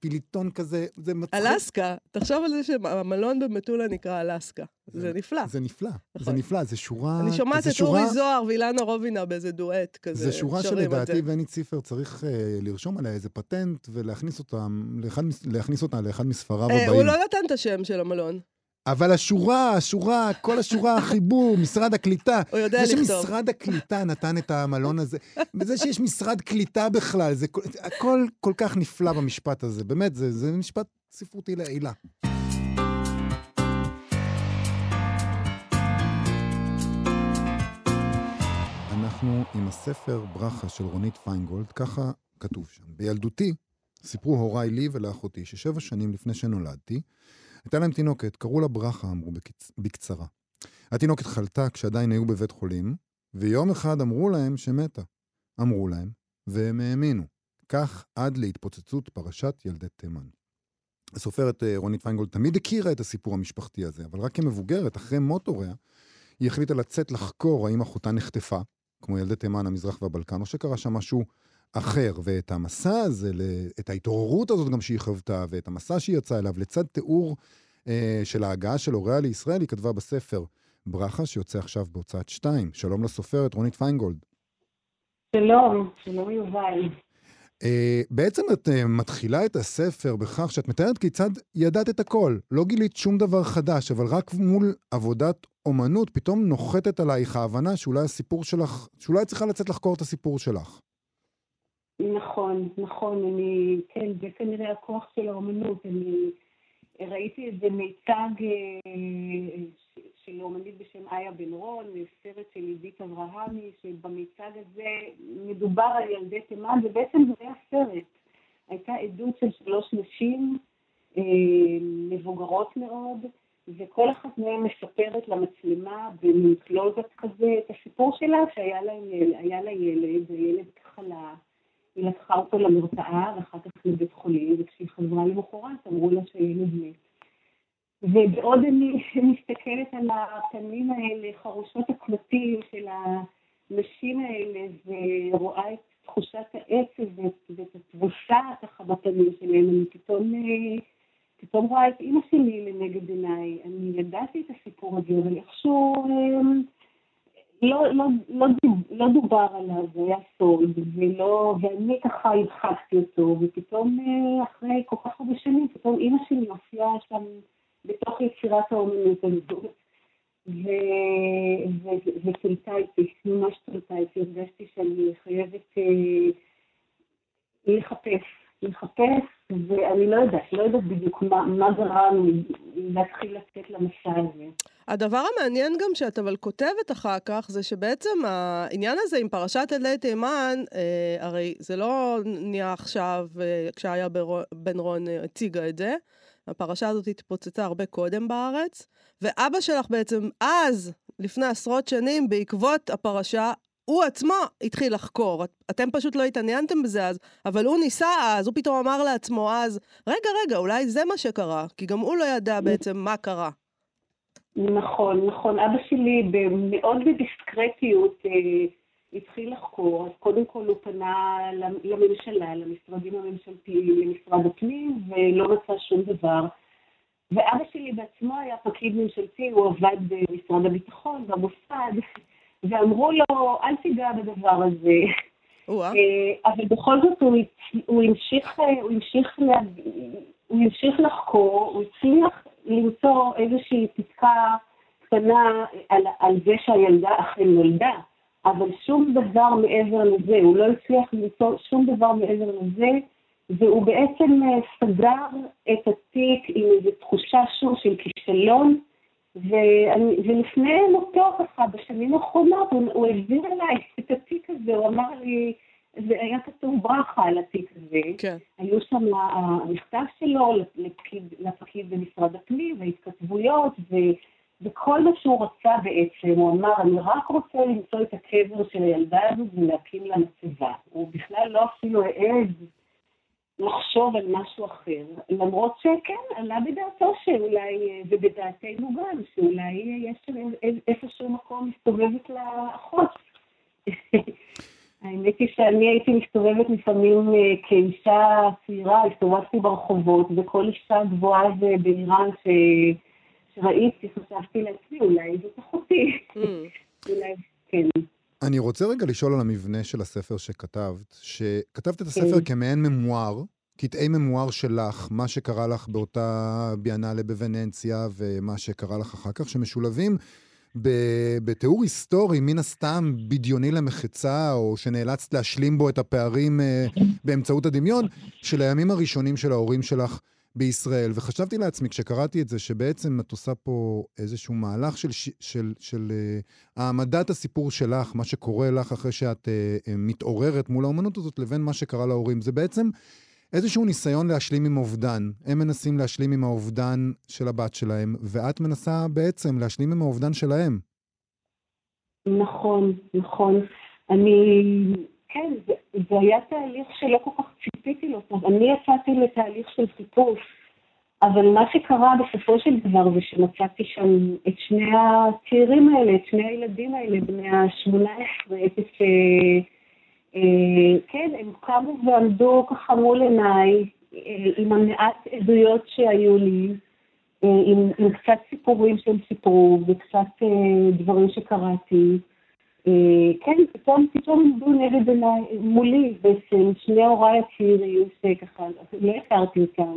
פיליטון 0.00 0.50
כזה, 0.50 0.86
זה 0.96 1.14
מצחיק. 1.14 1.34
אלסקה, 1.46 1.96
תחשוב 2.10 2.44
על 2.44 2.50
זה 2.50 2.62
שהמלון 2.62 3.38
במטולה 3.38 3.88
נקרא 3.88 4.20
אלסקה. 4.20 4.64
זה 4.92 5.12
נפלא. 5.14 5.46
זה 5.46 5.60
נפלא, 5.60 5.90
זה 5.90 5.96
נכון. 6.20 6.34
נפלא, 6.36 6.64
זה 6.64 6.76
שורה... 6.76 7.20
אני 7.20 7.32
שומעת 7.32 7.62
זה 7.62 7.70
את 7.70 7.74
שורה- 7.74 8.00
אורי 8.02 8.12
זוהר 8.14 8.44
ואילנה 8.44 8.82
רובינה 8.82 9.24
באיזה 9.24 9.52
דואט 9.52 9.98
כזה. 10.02 10.24
זה 10.24 10.32
שורה 10.32 10.62
שלדעתי 10.62 11.14
זה. 11.16 11.22
בני 11.22 11.44
ציפר 11.44 11.80
צריך 11.80 12.24
אה, 12.24 12.58
לרשום 12.62 12.98
עליה 12.98 13.12
איזה 13.12 13.28
פטנט 13.28 13.88
ולהכניס 13.92 14.38
אותה, 14.38 14.66
לאחד, 14.96 15.22
לאחד 16.02 16.26
מספריו 16.26 16.70
אה, 16.70 16.74
הבאים. 16.84 16.90
הוא 16.90 17.02
לא 17.02 17.12
נתן 17.24 17.38
את 17.46 17.50
השם 17.50 17.84
של 17.84 18.00
המלון. 18.00 18.40
אבל 18.92 19.12
השורה, 19.12 19.70
השורה, 19.72 20.30
כל 20.40 20.58
השורה, 20.58 20.96
החיבור, 20.96 21.56
משרד 21.56 21.94
הקליטה. 21.94 22.42
הוא 22.50 22.58
יודע 22.58 22.86
זה 22.86 22.92
לכתוב. 22.96 23.22
שמשרד 23.22 23.48
הקליטה 23.48 24.04
נתן 24.04 24.38
את 24.38 24.50
המלון 24.50 24.98
הזה, 24.98 25.18
וזה 25.54 25.76
שיש 25.78 26.00
משרד 26.00 26.40
קליטה 26.40 26.88
בכלל, 26.88 27.34
זה 27.34 27.48
כל- 27.48 27.62
זה 27.72 27.78
הכל 27.82 28.26
כל 28.40 28.52
כך 28.56 28.76
נפלא 28.76 29.12
במשפט 29.12 29.62
הזה. 29.64 29.84
באמת, 29.84 30.14
זה, 30.14 30.32
זה 30.32 30.52
משפט 30.52 30.86
ספרותי 31.12 31.56
לעילה. 31.56 31.92
אנחנו 38.92 39.44
עם 39.54 39.68
הספר 39.68 40.24
ברכה 40.34 40.68
של 40.68 40.84
רונית 40.84 41.16
פיינגולד, 41.24 41.72
ככה 41.72 42.10
כתוב 42.40 42.68
שם. 42.72 42.82
בילדותי 42.88 43.52
סיפרו 44.04 44.36
הוריי 44.36 44.70
לי 44.70 44.88
ולאחותי, 44.92 45.44
ששבע 45.44 45.80
שנים 45.80 46.12
לפני 46.12 46.34
שנולדתי, 46.34 47.00
הייתה 47.68 47.78
להם 47.78 47.92
תינוקת, 47.92 48.36
קראו 48.36 48.60
לה 48.60 48.68
ברכה, 48.68 49.10
אמרו 49.10 49.32
בקצ... 49.32 49.72
בקצרה. 49.78 50.26
התינוקת 50.92 51.26
חלתה 51.26 51.70
כשעדיין 51.70 52.12
היו 52.12 52.26
בבית 52.26 52.50
חולים, 52.50 52.96
ויום 53.34 53.70
אחד 53.70 54.00
אמרו 54.00 54.28
להם 54.30 54.56
שמתה. 54.56 55.02
אמרו 55.60 55.88
להם, 55.88 56.10
והם 56.46 56.80
האמינו. 56.80 57.22
כך 57.68 58.04
עד 58.14 58.36
להתפוצצות 58.36 59.08
פרשת 59.08 59.62
ילדי 59.64 59.86
תימן. 59.96 60.28
הסופרת 61.12 61.62
אה, 61.62 61.74
רונית 61.76 62.02
פיינגולד 62.02 62.28
תמיד 62.28 62.56
הכירה 62.56 62.92
את 62.92 63.00
הסיפור 63.00 63.34
המשפחתי 63.34 63.84
הזה, 63.84 64.04
אבל 64.04 64.20
רק 64.20 64.34
כמבוגרת, 64.34 64.96
אחרי 64.96 65.18
מות 65.18 65.46
הוריה, 65.46 65.74
היא 66.40 66.48
החליטה 66.48 66.74
לצאת 66.74 67.10
לחקור 67.10 67.66
האם 67.68 67.80
אחותה 67.80 68.12
נחטפה, 68.12 68.60
כמו 69.02 69.18
ילדי 69.18 69.36
תימן, 69.36 69.66
המזרח 69.66 70.02
והבלקן, 70.02 70.40
או 70.40 70.46
שקרה 70.46 70.76
שם 70.76 70.92
משהו 70.92 71.24
אחר. 71.72 72.12
ואת 72.24 72.50
המסע 72.50 73.00
הזה, 73.00 73.32
את 73.80 73.90
ההתעוררות 73.90 74.50
הזאת 74.50 74.68
גם 74.68 74.80
שהיא 74.80 75.00
חוותה, 75.00 75.44
ואת 75.50 75.68
המסע 75.68 76.00
שהיא 76.00 76.18
יצאה 76.18 76.38
אליו, 76.38 76.54
לצד 76.56 76.84
תיאור 76.92 77.36
אה, 77.88 78.20
של 78.24 78.44
ההגעה 78.44 78.78
של 78.78 78.92
הוריה 78.92 79.20
לישראל, 79.20 79.60
היא 79.60 79.68
כתבה 79.68 79.92
בספר 79.92 80.44
ברכה, 80.86 81.26
שיוצא 81.26 81.58
עכשיו 81.58 81.86
בהוצאת 81.92 82.28
שתיים. 82.28 82.70
שלום 82.72 83.04
לסופרת 83.04 83.54
רונית 83.54 83.74
פיינגולד. 83.74 84.24
שלום, 85.36 85.90
שלום 86.04 86.30
יובל. 86.30 86.88
Uh, 87.64 88.06
בעצם 88.10 88.42
את 88.52 88.68
uh, 88.68 88.86
מתחילה 88.86 89.44
את 89.44 89.56
הספר 89.56 90.16
בכך 90.16 90.52
שאת 90.52 90.68
מתארת 90.68 90.98
כיצד 90.98 91.30
ידעת 91.54 91.88
את 91.88 92.00
הכל. 92.00 92.38
לא 92.50 92.64
גילית 92.64 92.96
שום 92.96 93.18
דבר 93.18 93.42
חדש, 93.42 93.90
אבל 93.90 94.06
רק 94.06 94.34
מול 94.34 94.74
עבודת 94.90 95.46
אומנות 95.66 96.10
פתאום 96.10 96.44
נוחתת 96.44 97.00
עלייך 97.00 97.36
ההבנה 97.36 97.76
שאולי 97.76 98.00
הסיפור 98.00 98.44
שלך, 98.44 98.88
שאולי 98.98 99.22
את 99.22 99.26
צריכה 99.26 99.46
לצאת 99.46 99.68
לחקור 99.68 99.94
את 99.94 100.00
הסיפור 100.00 100.38
שלך. 100.38 100.80
נכון, 102.00 102.68
נכון, 102.78 103.24
אני, 103.24 103.80
כן, 103.88 104.12
זה 104.20 104.28
כנראה 104.36 104.72
הכוח 104.72 105.06
של 105.14 105.28
האומנות. 105.28 105.86
אני 105.86 106.30
ראיתי 107.00 107.46
איזה 107.46 107.70
מיצג 107.70 108.30
אה, 108.40 108.90
של 110.24 110.42
אומנית 110.42 110.78
בשם 110.78 111.08
איה 111.12 111.32
בן 111.32 111.52
רון, 111.52 111.86
סרט 112.22 112.46
של 112.54 112.60
עידית 112.60 113.00
אברהמי, 113.00 113.70
שבמיצג 113.82 114.50
הזה 114.54 114.90
מדובר 115.46 115.90
על 115.94 116.10
ילדי 116.10 116.40
תימן, 116.40 116.78
ובעצם 116.84 117.18
זה 117.26 117.34
היה 117.40 117.52
סרט. 117.70 118.04
הייתה 118.68 118.94
עדות 118.94 119.38
של 119.40 119.50
שלוש 119.50 119.94
נשים 119.94 120.58
אה, 121.18 121.22
מבוגרות 122.10 122.76
מאוד, 122.76 123.26
וכל 123.68 124.10
אחת 124.10 124.38
מהן 124.38 124.60
מספרת 124.60 125.28
למצלמה 125.28 126.10
במקלוזת 126.22 127.12
כזה 127.16 127.54
את 127.58 127.70
הסיפור 127.70 128.16
שלה, 128.16 128.38
שהיה 128.54 128.82
לה 129.62 129.72
ילד, 129.72 130.30
הילד 130.30 130.66
חלה. 130.94 131.34
היא 131.98 132.06
לקחה 132.06 132.34
אותו 132.34 132.58
למרפאה 132.58 133.32
ואחר 133.36 133.58
כך 133.58 133.70
לבית 133.84 134.12
חולים, 134.12 134.56
וכשהיא 134.58 134.88
חזרה 134.88 135.26
למחרת 135.26 135.86
אמרו 135.86 136.10
לה 136.10 136.20
שהילד 136.32 136.74
מת. 136.74 136.94
ובעוד 138.02 138.64
אני 138.64 139.02
מסתכלת 139.22 139.88
על 139.92 140.10
הפנים 140.10 140.90
האלה, 140.90 141.28
חרושות 141.42 141.90
הקלטים 141.90 142.60
של 142.70 142.86
הנשים 142.88 144.20
האלה, 144.20 144.60
ורואה 145.32 145.72
את 145.72 145.78
תחושת 146.02 146.46
העצב 146.54 147.18
ואת 147.48 147.74
התבוסה 147.74 148.40
ככה 148.62 148.84
בפנים 148.84 149.28
שלהם, 149.40 149.68
אני 149.68 149.84
פתאום, 149.90 150.32
פתאום 151.36 151.66
רואה 151.66 151.88
את 151.88 152.00
אימא 152.00 152.20
שלי 152.30 152.72
לנגד 152.72 153.08
עיניי. 153.08 153.58
אני 153.64 154.00
ידעתי 154.00 154.40
את 154.40 154.56
הסיפור 154.60 154.98
הזה, 154.98 155.20
אבל 155.22 155.36
איכשהו 155.36 155.94
לא, 157.62 157.92
לא, 157.92 158.04
לא, 158.28 158.46
לא 158.90 159.06
דובר 159.14 159.46
עליו, 159.54 159.86
זה 159.94 160.00
היה 160.00 160.16
סוד, 160.38 160.78
ולא, 160.94 161.56
ואני 161.60 162.00
ככה 162.04 162.32
הדחקתי 162.32 162.96
אותו, 162.96 163.36
ופתאום 163.40 163.98
אחרי 164.42 164.82
כל 164.86 164.96
כך 165.04 165.20
הרבה 165.20 165.38
שנים, 165.38 165.68
פתאום 165.74 165.98
אימא 165.98 166.18
שלי 166.28 166.48
הופיעה 166.48 166.92
שם 167.08 167.24
בתוך 167.84 168.20
יצירת 168.20 168.72
האומנות 168.72 169.24
הזאת. 169.24 169.74
וצלתה 172.24 172.76
איתי, 172.76 173.14
ממש 173.24 173.58
צלתה 173.66 173.96
איתי, 173.96 174.20
הרגשתי 174.20 174.66
שאני 174.74 175.12
חייבת 175.24 175.78
אה, 175.78 176.30
לחפש, 177.66 178.24
לחפש, 178.62 179.24
ואני 179.50 180.06
לא 180.06 180.16
יודעת, 180.16 180.52
לא 180.52 180.62
יודעת 180.62 180.84
בדיוק 180.84 181.22
מה, 181.22 181.42
מה 181.46 181.70
גרם 181.70 182.26
להתחיל 182.76 183.36
לצאת 183.36 183.70
למסע 183.70 184.20
הזה. 184.20 184.46
הדבר 184.88 185.24
המעניין 185.34 185.76
גם 185.78 185.90
שאת 185.94 186.18
אבל 186.18 186.36
כותבת 186.36 186.92
אחר 186.92 187.18
כך, 187.24 187.46
זה 187.48 187.62
שבעצם 187.62 188.24
העניין 188.24 188.98
הזה 189.02 189.16
עם 189.16 189.28
פרשת 189.28 189.68
אלי 189.72 189.98
תימן, 189.98 190.64
אה, 190.74 191.16
הרי 191.26 191.54
זה 191.58 191.76
לא 191.76 192.18
נהיה 192.24 192.72
עכשיו, 192.72 193.26
אה, 193.40 193.68
כשהיה 193.76 194.08
בן 194.54 194.78
רון 194.78 195.08
אה, 195.08 195.24
הציגה 195.24 195.68
את 195.68 195.78
זה, 195.78 195.94
הפרשה 196.46 196.88
הזאת 196.88 197.06
התפוצצה 197.06 197.64
הרבה 197.64 197.86
קודם 197.86 198.28
בארץ, 198.28 198.86
ואבא 199.22 199.60
שלך 199.60 199.86
בעצם 199.90 200.28
אז, 200.40 200.92
לפני 201.18 201.46
עשרות 201.46 201.88
שנים, 201.88 202.28
בעקבות 202.28 202.90
הפרשה, 202.90 203.52
הוא 203.84 204.04
עצמו 204.04 204.34
התחיל 204.62 204.94
לחקור. 204.94 205.44
את, 205.44 205.50
אתם 205.70 205.90
פשוט 205.90 206.16
לא 206.16 206.22
התעניינתם 206.22 206.82
בזה 206.82 207.06
אז, 207.06 207.18
אבל 207.46 207.64
הוא 207.64 207.78
ניסה 207.78 208.08
אז, 208.22 208.46
הוא 208.46 208.54
פתאום 208.54 208.76
אמר 208.76 209.02
לעצמו 209.02 209.52
אז, 209.52 209.78
רגע, 210.06 210.28
רגע, 210.44 210.56
אולי 210.56 210.88
זה 210.88 211.04
מה 211.04 211.16
שקרה, 211.16 211.66
כי 211.76 211.86
גם 211.86 211.98
הוא 211.98 212.16
לא 212.16 212.24
ידע 212.24 212.60
בעצם 212.60 212.96
מה 212.96 213.16
קרה. 213.16 213.50
נכון, 214.58 215.26
נכון. 215.26 215.58
אבא 215.58 215.78
שלי 215.88 216.30
מאוד 216.52 216.98
בדיסקרטיות 217.04 218.22
אה, 218.26 218.30
התחיל 219.12 219.52
לחקור, 219.52 220.06
אז 220.06 220.12
קודם 220.18 220.44
כל 220.44 220.66
הוא 220.66 220.76
פנה 220.82 221.38
לממשלה, 221.84 222.54
למשרדים 222.54 223.14
הממשלתיים, 223.14 224.00
למשרד 224.00 224.46
הפנים, 224.46 224.98
ולא 225.08 225.48
מצא 225.48 225.78
שום 225.78 226.02
דבר. 226.02 226.44
ואבא 227.32 227.64
שלי 227.72 227.92
בעצמו 227.92 228.38
היה 228.38 228.56
פקיד 228.56 228.96
ממשלתי, 228.96 229.50
הוא 229.50 229.66
עבד 229.66 229.96
במשרד 230.08 230.66
הביטחון, 230.66 231.26
במוסד, 231.26 231.92
ואמרו 232.62 233.10
לו, 233.12 233.58
אל 233.62 233.76
תיגע 233.76 234.12
בדבר 234.12 234.62
הזה. 234.64 235.00
אה, 235.96 236.50
אבל 236.52 236.64
בכל 236.64 237.00
זאת 237.02 237.22
הוא, 237.22 237.36
הוא, 237.86 238.02
המשיך, 238.02 238.58
הוא, 238.58 238.90
המשיך, 238.90 239.38
הוא 240.48 240.62
המשיך 240.62 241.00
לחקור, 241.00 241.70
הוא 241.74 241.82
הצליח 241.82 242.46
למצוא 242.66 243.34
איזושהי 243.36 243.86
פתקה 243.96 244.54
קטנה 245.04 245.64
על, 245.88 246.02
על 246.18 246.40
זה 246.44 246.52
שהילדה 246.64 247.10
אכן 247.18 247.48
נולדה. 247.48 247.92
אבל 248.44 248.68
שום 248.86 249.14
דבר 249.14 249.48
מעבר 249.54 250.04
לזה, 250.04 250.36
הוא 250.42 250.56
לא 250.56 250.64
הצליח 250.64 251.04
למצוא 251.12 251.56
שום 251.68 251.86
דבר 251.86 252.12
מעבר 252.12 252.50
לזה, 252.62 252.90
והוא 253.50 253.82
בעצם 253.82 254.40
אה, 254.42 254.58
סגר 254.80 255.26
את 255.72 255.88
התיק 255.88 256.42
עם 256.48 256.64
איזו 256.78 256.90
תחושה 257.00 257.40
שוב 257.60 257.78
של 257.78 257.96
כישלון, 257.96 258.78
ואני, 259.36 260.16
ולפני 260.24 260.80
מותו 260.92 261.32
ככה, 261.38 261.66
בשנים 261.66 262.14
האחרונות, 262.14 262.72
הוא, 262.72 262.92
הוא 262.92 263.06
העביר 263.06 263.42
אליי 263.46 263.76
את 263.98 264.10
התיק 264.10 264.50
הזה, 264.50 264.76
הוא 264.76 264.86
אמר 264.86 265.08
לי, 265.20 265.52
זה 265.96 266.14
היה 266.20 266.38
כתוב 266.40 266.82
ברכה 266.82 267.22
על 267.24 267.38
התיק 267.38 267.70
הזה. 267.76 268.00
כן. 268.18 268.36
היו 268.58 268.80
שם 268.80 269.14
המכתב 269.14 270.02
שלו 270.18 270.54
לפקיד, 270.76 271.34
לפקיד 271.38 271.90
במשרד 271.90 272.36
הפנים, 272.36 272.76
והתכתבויות, 272.80 273.72
ו... 273.90 273.96
וכל 274.62 275.00
מה 275.00 275.10
שהוא 275.20 275.44
רצה 275.44 275.76
בעצם, 275.82 276.38
הוא 276.38 276.52
אמר, 276.52 276.72
אני 276.80 277.00
רק 277.00 277.26
רוצה 277.26 277.58
למצוא 277.58 278.02
את 278.02 278.14
הקבר 278.14 278.68
של 278.72 278.82
הילדה 278.82 279.20
הזו 279.30 279.44
ולהקים 279.54 280.04
לה 280.04 280.16
מצבה. 280.16 280.72
הוא 280.90 281.08
בכלל 281.12 281.48
לא 281.48 281.64
אפילו 281.64 282.02
העז 282.04 282.48
לחשוב 283.58 284.16
על 284.16 284.26
משהו 284.28 284.64
אחר, 284.64 285.04
למרות 285.28 285.78
שכן, 285.78 286.36
עלה 286.36 286.58
בדעתו 286.60 287.14
שאולי, 287.24 288.02
ובדעתנו 288.08 288.90
גם, 288.96 289.22
שאולי 289.34 290.04
יש 290.10 290.36
איפשהו 290.88 291.28
מקום 291.28 291.70
מסתובבת 291.70 292.30
לאחות. 292.30 293.10
האמת 295.02 295.34
היא 295.38 295.48
שאני 295.54 295.88
הייתי 295.88 296.10
מסתובבת 296.10 296.66
לפעמים 296.70 297.28
אה, 297.34 297.68
כאישה 297.68 298.48
צעירה, 298.66 299.02
הסתובבתי 299.12 299.56
ברחובות, 299.60 300.26
וכל 300.36 300.68
אישה 300.68 301.04
גבוהה 301.10 301.44
ובהירה 301.60 302.24
ש... 302.44 302.48
ראיתי, 303.62 304.08
חשבתי 304.08 304.62
לעצמי, 304.62 305.00
אולי 305.00 305.38
זאת 305.42 305.58
אחותי. 305.58 306.18
Mm. 306.34 306.38
אולי, 307.10 307.34
כן. 307.68 307.88
אני 308.42 308.58
רוצה 308.58 308.86
רגע 308.86 309.06
לשאול 309.06 309.34
על 309.34 309.40
המבנה 309.40 309.84
של 309.84 310.00
הספר 310.00 310.36
שכתבת, 310.36 311.14
שכתבת 311.22 312.02
את 312.02 312.06
הספר 312.06 312.38
כן. 312.38 312.44
כמעין 312.44 312.82
ממואר, 312.82 313.42
קטעי 313.76 314.08
ממואר 314.08 314.50
שלך, 314.50 315.08
מה 315.10 315.28
שקרה 315.28 315.66
לך 315.66 315.88
באותה 315.88 316.74
ביאנלה 316.78 317.22
בוונציה 317.22 317.96
ומה 318.16 318.58
שקרה 318.58 318.98
לך 318.98 319.14
אחר 319.14 319.32
כך, 319.32 319.48
שמשולבים 319.48 320.16
בתיאור 321.44 321.82
היסטורי, 321.82 322.40
מן 322.40 322.58
הסתם 322.58 323.14
בדיוני 323.28 323.70
למחצה, 323.70 324.52
או 324.52 324.76
שנאלצת 324.76 325.34
להשלים 325.34 325.78
בו 325.78 325.88
את 325.88 325.98
הפערים 325.98 326.60
uh, 326.60 327.00
באמצעות 327.24 327.66
הדמיון, 327.66 328.06
של 328.42 328.62
הימים 328.62 328.90
הראשונים 328.90 329.36
של 329.36 329.52
ההורים 329.52 329.82
שלך 329.82 330.20
בישראל, 330.56 331.12
וחשבתי 331.14 331.58
לעצמי, 331.58 331.88
כשקראתי 331.88 332.42
את 332.42 332.48
זה, 332.48 332.58
שבעצם 332.58 333.20
את 333.20 333.30
עושה 333.32 333.54
פה 333.54 334.04
איזשהו 334.18 334.54
מהלך 334.54 334.98
של, 334.98 335.10
של, 335.10 335.32
של, 335.40 335.72
של 335.78 336.12
uh, 336.12 336.42
העמדת 336.76 337.30
הסיפור 337.30 337.70
שלך, 337.70 338.10
מה 338.14 338.24
שקורה 338.24 338.70
לך 338.70 338.92
אחרי 338.92 339.12
שאת 339.12 339.48
uh, 339.48 339.90
מתעוררת 339.98 340.68
מול 340.68 340.84
האומנות 340.84 341.16
הזאת, 341.18 341.38
לבין 341.38 341.60
מה 341.60 341.72
שקרה 341.72 342.06
להורים. 342.06 342.40
זה 342.40 342.52
בעצם 342.52 342.90
איזשהו 343.52 343.84
ניסיון 343.84 344.28
להשלים 344.28 344.64
עם 344.66 344.76
אובדן. 344.76 345.22
הם 345.46 345.58
מנסים 345.58 345.98
להשלים 345.98 346.32
עם 346.32 346.44
האובדן 346.44 346.98
של 347.28 347.48
הבת 347.48 347.74
שלהם, 347.74 348.14
ואת 348.32 348.60
מנסה 348.60 349.06
בעצם 349.14 349.58
להשלים 349.58 349.92
עם 349.92 350.02
האובדן 350.02 350.32
שלהם. 350.32 350.78
נכון, 352.26 352.92
נכון. 353.14 353.54
אני, 354.10 354.62
כן, 355.28 355.52
זה, 355.66 355.72
זה 355.92 356.18
היה 356.20 356.38
תהליך 356.50 356.86
שלא 357.00 357.18
כל 357.24 357.30
כך 357.38 357.44
ציפיתי 357.64 358.08
לו. 358.08 358.22
אני 358.48 358.72
יצאתי 358.72 359.10
לתהליך 359.10 359.66
של 359.76 359.84
חיפוש, 359.96 360.38
אבל 361.22 361.46
מה 361.46 361.64
שקרה 361.72 362.14
בסופו 362.20 362.58
של 362.58 362.80
דבר 362.80 363.14
זה 363.14 363.20
שמצאתי 363.20 363.84
שם 363.84 364.34
את 364.48 364.54
שני 364.58 364.90
הצעירים 364.96 365.96
האלה, 365.96 366.14
את 366.14 366.26
שני 366.30 366.44
הילדים 366.44 366.94
האלה, 366.94 367.20
בני 367.20 367.48
ה-18, 367.48 368.54
אפס... 368.66 369.02
אה, 370.42 371.00
כן, 371.08 371.30
הם 371.38 371.52
קמו 371.60 371.96
ועמדו 372.06 372.66
ככה 372.70 372.94
מול 372.94 373.22
עיניי, 373.22 373.84
אה, 374.14 374.50
עם 374.56 374.72
המעט 374.72 375.26
עדויות 375.32 375.82
שהיו 375.86 376.38
לי, 376.38 376.68
אה, 377.44 377.62
עם, 377.66 377.90
עם 377.98 378.12
קצת 378.12 378.38
סיפורים 378.50 378.98
שהם 378.98 379.16
סיפרו 379.28 379.80
וקצת 379.86 380.46
דברים 380.98 381.28
שקראתי. 381.28 382.18
כן, 383.40 383.56
פתאום, 383.72 384.06
פתאום 384.12 384.40
עמדו 384.40 384.72
נגד 384.72 385.08
עיניי, 385.08 385.40
מולי 385.60 386.14
בעצם, 386.22 386.72
שני 386.84 387.04
הוריי 387.04 387.38
הצעירים 387.38 388.08
שככה, 388.22 388.66
לא 389.00 389.12
הכרתי 389.12 389.60
אותם, 389.60 389.94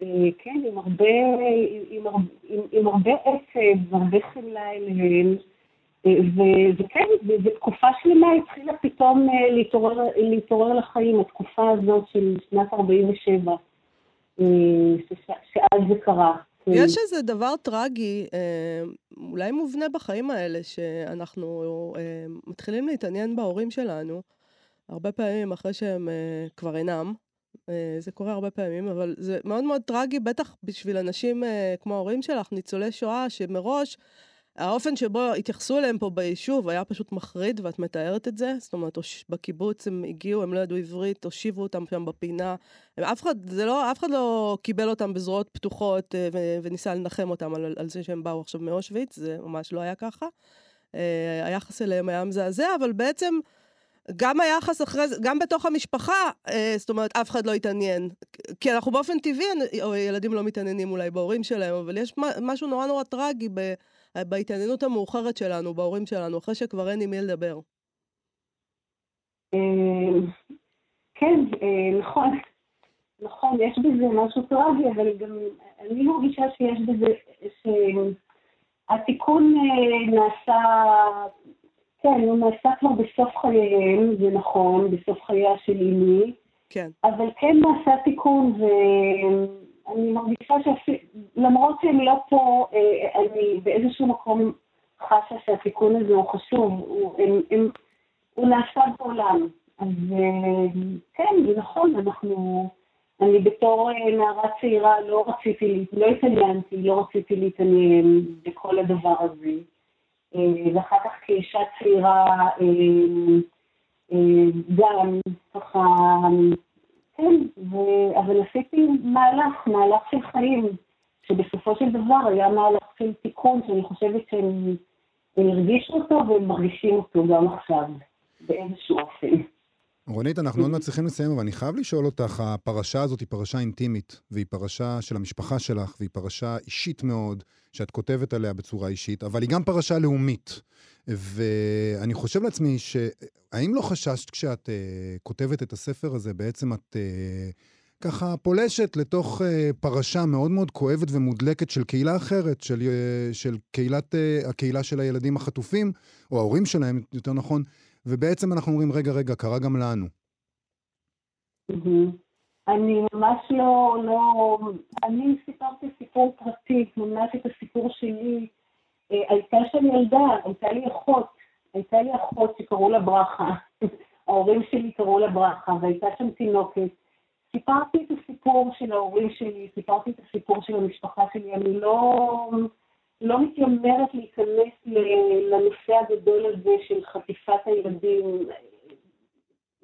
וכן, 0.00 0.60
עם 0.68 0.78
הרבה, 0.78 1.14
עם, 1.90 2.06
עם, 2.48 2.60
עם 2.72 2.86
הרבה 2.86 3.10
עצב 3.24 3.78
והרבה 3.94 4.18
חמלה 4.20 4.72
אליהם. 4.72 5.36
וכן, 6.78 7.04
בתקופה 7.22 7.86
שלמה 8.02 8.26
התחילה 8.32 8.72
פתאום 8.82 9.28
אה, 9.28 9.50
להתעורר, 9.50 9.98
להתעורר 10.16 10.72
לחיים, 10.74 11.20
התקופה 11.20 11.70
הזאת 11.70 12.04
של 12.12 12.36
שנת 12.50 12.72
47, 12.72 13.52
אה, 14.40 14.46
שאז 15.52 15.80
זה 15.88 15.94
קרה. 16.04 16.36
כן. 16.64 16.70
יש 16.74 16.96
איזה 16.98 17.22
דבר 17.22 17.56
טרגי, 17.62 18.26
אה, 18.34 18.82
אולי 19.30 19.52
מובנה 19.52 19.86
בחיים 19.88 20.30
האלה, 20.30 20.62
שאנחנו 20.62 21.64
מתחילים 22.46 22.86
להתעניין 22.86 23.36
בהורים 23.36 23.70
שלנו, 23.70 24.22
הרבה 24.88 25.12
פעמים 25.12 25.52
אחרי 25.52 25.72
שהם 25.72 26.08
כבר 26.56 26.76
אינם. 26.76 27.14
זה 27.98 28.12
קורה 28.12 28.32
הרבה 28.32 28.50
פעמים, 28.50 28.88
אבל 28.88 29.14
זה 29.18 29.38
מאוד 29.44 29.64
מאוד 29.64 29.82
טרגי, 29.82 30.20
בטח 30.20 30.56
בשביל 30.64 30.96
אנשים 30.96 31.42
כמו 31.82 31.94
ההורים 31.94 32.22
שלך, 32.22 32.52
ניצולי 32.52 32.92
שואה, 32.92 33.30
שמראש 33.30 33.96
האופן 34.56 34.96
שבו 34.96 35.32
התייחסו 35.32 35.78
אליהם 35.78 35.98
פה 35.98 36.10
ביישוב 36.10 36.68
היה 36.68 36.84
פשוט 36.84 37.12
מחריד, 37.12 37.60
ואת 37.64 37.78
מתארת 37.78 38.28
את 38.28 38.38
זה. 38.38 38.54
זאת 38.58 38.72
אומרת, 38.72 38.98
בקיבוץ 39.28 39.86
הם 39.86 40.04
הגיעו, 40.08 40.42
הם 40.42 40.54
לא 40.54 40.60
ידעו 40.60 40.76
עברית, 40.76 41.24
הושיבו 41.24 41.62
אותם 41.62 41.84
שם 41.90 42.04
בפינה. 42.04 42.56
אף 43.00 43.22
אחד, 43.22 43.50
זה 43.50 43.66
לא, 43.66 43.90
אף 43.90 43.98
אחד 43.98 44.10
לא 44.10 44.58
קיבל 44.62 44.88
אותם 44.88 45.14
בזרועות 45.14 45.48
פתוחות 45.52 46.14
אה, 46.14 46.28
ו- 46.32 46.58
וניסה 46.62 46.94
לנחם 46.94 47.30
אותם 47.30 47.54
על, 47.54 47.74
על 47.76 47.88
זה 47.88 48.02
שהם 48.02 48.22
באו 48.24 48.40
עכשיו 48.40 48.60
מאושוויץ, 48.60 49.16
זה 49.16 49.38
ממש 49.42 49.72
לא 49.72 49.80
היה 49.80 49.94
ככה. 49.94 50.26
אה, 50.94 51.46
היחס 51.46 51.82
אליהם 51.82 52.08
היה 52.08 52.24
מזעזע, 52.24 52.66
אבל 52.78 52.92
בעצם... 52.92 53.34
גם 54.16 54.40
היחס 54.40 54.82
אחרי 54.82 55.08
זה, 55.08 55.16
גם 55.20 55.38
בתוך 55.38 55.66
המשפחה, 55.66 56.30
אה, 56.48 56.74
זאת 56.78 56.90
אומרת, 56.90 57.16
אף 57.16 57.30
אחד 57.30 57.46
לא 57.46 57.52
התעניין. 57.52 58.08
כי 58.60 58.72
אנחנו 58.72 58.92
באופן 58.92 59.18
טבעי, 59.18 59.46
או 59.82 59.94
ילדים 59.94 60.34
לא 60.34 60.42
מתעניינים 60.42 60.90
אולי 60.90 61.10
בהורים 61.10 61.44
שלהם, 61.44 61.74
אבל 61.74 61.98
יש 61.98 62.14
משהו 62.40 62.68
נורא 62.68 62.86
נורא 62.86 63.02
טרגי 63.02 63.48
ב... 63.54 63.74
בהתעניינות 64.22 64.82
המאוחרת 64.82 65.36
שלנו, 65.36 65.74
בהורים 65.74 66.06
שלנו, 66.06 66.38
אחרי 66.38 66.54
שכבר 66.54 66.90
אין 66.90 67.00
עם 67.02 67.10
מי 67.10 67.16
לדבר. 67.20 67.58
אה, 69.54 70.20
כן, 71.14 71.40
אה, 71.62 71.98
נכון. 71.98 72.38
נכון, 73.22 73.58
יש 73.60 73.78
בזה 73.78 74.06
משהו 74.08 74.42
טרגי, 74.42 74.88
אבל 74.94 75.16
גם 75.16 75.38
אני 75.80 76.02
מרגישה 76.02 76.42
שיש 76.56 76.78
בזה, 76.86 77.06
שהתיקון 78.90 79.54
אה, 79.56 80.06
נעשה, 80.06 80.60
כן, 82.02 82.20
הוא 82.20 82.38
נעשה 82.38 82.68
כבר 82.80 82.92
בסוף 82.92 83.36
חייהם, 83.36 84.16
זה 84.20 84.30
נכון, 84.30 84.90
בסוף 84.90 85.22
חייה 85.22 85.58
של 85.64 85.80
אימי. 85.80 86.32
כן. 86.68 86.90
אבל 87.04 87.26
כן 87.40 87.56
נעשה 87.60 88.02
תיקון, 88.04 88.52
ו... 88.60 88.64
אני 89.88 90.12
מרגישה 90.12 90.54
שלמרות 90.84 91.76
שהם 91.82 92.00
לא 92.00 92.20
פה, 92.28 92.66
אה, 92.72 93.20
אני 93.20 93.60
באיזשהו 93.62 94.06
מקום 94.06 94.52
חשה 95.02 95.34
שהתיקון 95.46 95.96
הזה 95.96 96.14
הוא 96.14 96.28
חשוב, 96.28 96.72
הוא, 96.80 97.14
הם, 97.18 97.40
הם, 97.50 97.70
הוא 98.34 98.48
נעשה 98.48 98.80
בעולם. 98.98 99.48
אז 99.78 99.88
אה, 100.12 100.80
כן, 101.14 101.46
זה 101.46 101.58
נכון, 101.58 101.94
אנחנו... 101.96 102.68
אני 103.20 103.38
בתור 103.38 103.90
אה, 103.90 104.16
נערה 104.16 104.48
צעירה 104.60 105.00
לא 105.00 105.24
רציתי, 105.26 105.84
לא 105.92 106.06
התעניינתי, 106.06 106.82
לא 106.82 107.00
רציתי 107.00 107.36
להתעניין 107.36 108.24
בכל 108.42 108.78
הדבר 108.78 109.14
הזה. 109.20 109.50
ואחר 110.74 110.96
כך 111.04 111.12
כאישה 111.26 111.58
צעירה 111.78 112.48
גם 114.76 115.20
ככה 115.54 115.86
כן, 117.16 117.62
ו... 117.70 117.76
אבל 118.18 118.40
עשיתי 118.42 118.86
מהלך, 119.02 119.66
מהלך 119.66 120.02
של 120.10 120.22
חיים, 120.22 120.68
שבסופו 121.22 121.76
של 121.76 121.90
דבר 121.90 122.26
היה 122.26 122.48
מהלך 122.48 122.84
של 122.98 123.12
תיקון, 123.12 123.60
שאני 123.66 123.82
חושבת 123.82 124.22
שהם 124.30 124.76
הרגישו 125.36 125.92
אותו 125.92 126.20
והם 126.28 126.48
מרגישים 126.48 126.94
אותו 126.94 127.26
גם 127.26 127.48
עכשיו, 127.48 127.84
באיזשהו 128.40 128.98
אופן. 128.98 129.42
רונית, 130.06 130.38
אנחנו 130.38 130.62
עוד 130.62 130.70
מעט 130.70 130.82
צריכים 130.82 131.06
לסיים, 131.06 131.30
אבל 131.30 131.40
אני 131.40 131.52
חייב 131.52 131.76
לשאול 131.76 132.06
אותך, 132.06 132.40
הפרשה 132.46 133.02
הזאת 133.02 133.20
היא 133.20 133.28
פרשה 133.30 133.58
אינטימית, 133.58 134.20
והיא 134.30 134.46
פרשה 134.48 135.02
של 135.02 135.16
המשפחה 135.16 135.58
שלך, 135.58 135.94
והיא 136.00 136.10
פרשה 136.12 136.56
אישית 136.66 137.02
מאוד, 137.02 137.44
שאת 137.72 137.90
כותבת 137.90 138.32
עליה 138.32 138.52
בצורה 138.52 138.88
אישית, 138.88 139.22
אבל 139.22 139.42
היא 139.42 139.50
גם 139.50 139.64
פרשה 139.64 139.98
לאומית. 139.98 140.60
ואני 141.08 142.14
חושב 142.14 142.42
לעצמי, 142.42 142.76
האם 143.52 143.74
לא 143.74 143.80
חששת 143.80 144.30
כשאת 144.30 144.68
uh, 144.68 145.20
כותבת 145.22 145.62
את 145.62 145.72
הספר 145.72 146.14
הזה, 146.14 146.34
בעצם 146.34 146.72
את 146.72 146.96
uh, 146.96 147.52
ככה 148.00 148.36
פולשת 148.36 148.96
לתוך 148.96 149.40
uh, 149.40 149.44
פרשה 149.80 150.26
מאוד 150.26 150.50
מאוד 150.50 150.70
כואבת 150.70 151.08
ומודלקת 151.10 151.70
של 151.70 151.84
קהילה 151.84 152.16
אחרת, 152.16 152.60
של, 152.60 152.80
uh, 152.80 153.34
של 153.34 153.56
קהילת, 153.70 154.14
uh, 154.14 154.48
הקהילה 154.48 154.82
של 154.82 155.00
הילדים 155.00 155.36
החטופים, 155.36 155.92
או 156.30 156.38
ההורים 156.38 156.66
שלהם, 156.66 157.02
יותר 157.12 157.32
נכון, 157.32 157.62
ובעצם 158.06 158.52
אנחנו 158.52 158.72
אומרים, 158.72 158.92
רגע, 158.92 159.12
רגע, 159.12 159.34
קרה 159.34 159.58
גם 159.58 159.76
לנו. 159.76 160.06
אני 162.68 163.00
ממש 163.14 163.38
לא, 163.50 163.96
לא, 164.04 164.58
אני 165.04 165.36
סיפרתי 165.44 165.86
סיפור 165.98 166.36
פרטי, 166.38 166.84
ממש 166.96 167.30
את 167.36 167.46
הסיפור 167.46 167.90
שלי. 167.90 168.48
אה, 169.12 169.22
הייתה 169.28 169.56
שם 169.72 169.86
ילדה, 169.86 170.26
הייתה 170.44 170.72
לי 170.72 170.86
אחות, 170.86 171.26
הייתה 171.74 172.02
לי 172.02 172.10
אחות 172.14 172.54
שקראו 172.58 172.90
לה 172.90 173.00
ברכה. 173.00 173.50
ההורים 174.28 174.62
שלי 174.70 174.92
קראו 174.92 175.18
לה 175.18 175.30
ברכה, 175.30 175.72
והייתה 175.80 176.06
שם 176.18 176.30
תינוקת. 176.30 176.90
סיפרתי 177.56 177.98
את 178.06 178.18
הסיפור 178.18 178.70
של 178.78 178.92
ההורים 178.92 179.30
שלי, 179.30 179.68
סיפרתי 179.74 180.10
את 180.10 180.20
הסיפור 180.28 180.62
של 180.62 180.76
המשפחה 180.76 181.22
שלי, 181.32 181.54
אני 181.54 181.80
לא, 181.80 182.50
לא 183.24 183.42
מתיימרת 183.42 184.14
להיכנס 184.14 184.72
לנושא 184.86 185.94
הגדול 186.00 186.46
הזה 186.46 186.76
של 186.86 187.04
חטיפת 187.04 187.60
הילדים. 187.64 188.48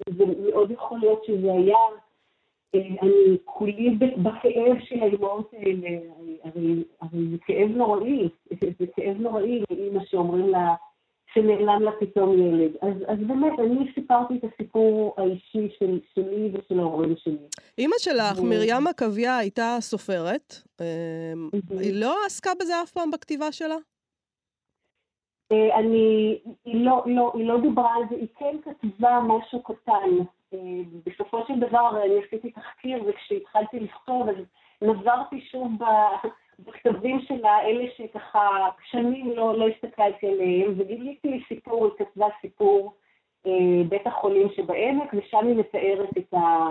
זה 0.09 0.25
מאוד 0.25 0.71
יכול 0.71 0.99
להיות 0.99 1.23
שזה 1.25 1.53
היה. 1.53 1.77
אני 2.73 3.37
כולי 3.45 3.89
בכאב 4.23 4.77
של 4.79 5.03
האימהות 5.03 5.53
האלה, 5.53 5.99
הרי 6.43 6.83
זה 7.31 7.37
כאב 7.45 7.69
נוראי, 7.69 8.29
זה 8.79 8.85
כאב 8.95 9.17
נוראי 9.19 9.63
לאימא 9.71 10.05
שאומרים 10.05 10.49
לה 10.49 10.75
שנעלם 11.33 11.81
לה 11.81 11.91
פתאום 11.99 12.37
ילד. 12.37 12.71
אז, 12.81 12.93
אז 13.07 13.17
באמת, 13.27 13.59
אני 13.59 13.91
סיפרתי 13.95 14.33
את 14.37 14.43
הסיפור 14.53 15.15
האישי 15.17 15.75
של, 15.79 15.99
שלי 16.13 16.51
ושל 16.53 16.79
ההורים 16.79 17.15
שלי. 17.17 17.37
אימא 17.77 17.95
שלך, 17.97 18.39
ו... 18.39 18.43
מרים 18.43 18.87
עקביה, 18.87 19.37
הייתה 19.37 19.77
סופרת. 19.79 20.53
אמ, 20.81 21.49
היא 21.69 22.01
לא 22.01 22.15
עסקה 22.25 22.51
בזה 22.59 22.73
אף 22.83 22.91
פעם 22.91 23.11
בכתיבה 23.11 23.51
שלה? 23.51 23.75
אה, 25.51 25.79
אני, 25.79 26.37
היא 26.65 26.85
לא, 26.85 27.03
לא, 27.05 27.31
היא 27.35 27.47
לא 27.47 27.61
דיברה 27.61 27.95
על 27.95 28.03
זה, 28.09 28.15
היא 28.15 28.27
כן 28.39 28.55
כתבה 28.63 29.19
משהו 29.27 29.63
קטן. 29.63 30.11
אה, 30.53 30.59
בסופו 31.05 31.43
של 31.47 31.59
דבר 31.59 32.03
אני 32.03 32.13
עשיתי 32.27 32.51
תחקיר, 32.51 33.03
וכשהתחלתי 33.07 33.79
לכתוב, 33.79 34.29
אז 34.29 34.35
נזרתי 34.81 35.41
שוב 35.51 35.71
בכתבים 36.65 37.21
שלה, 37.21 37.61
אלה 37.61 37.83
שככה 37.97 38.69
שנים 38.91 39.31
לא, 39.35 39.57
לא 39.57 39.67
הסתכלתי 39.67 40.27
עליהם, 40.27 40.73
וגיליתי 40.77 41.43
סיפור, 41.47 41.85
היא 41.85 41.93
כתבה 41.97 42.27
סיפור 42.41 42.93
אה, 43.47 43.83
בית 43.89 44.07
החולים 44.07 44.47
שבעמק, 44.55 45.13
ושם 45.13 45.47
היא 45.47 45.55
מתארת 45.55 46.17
את 46.17 46.33
ה... 46.33 46.67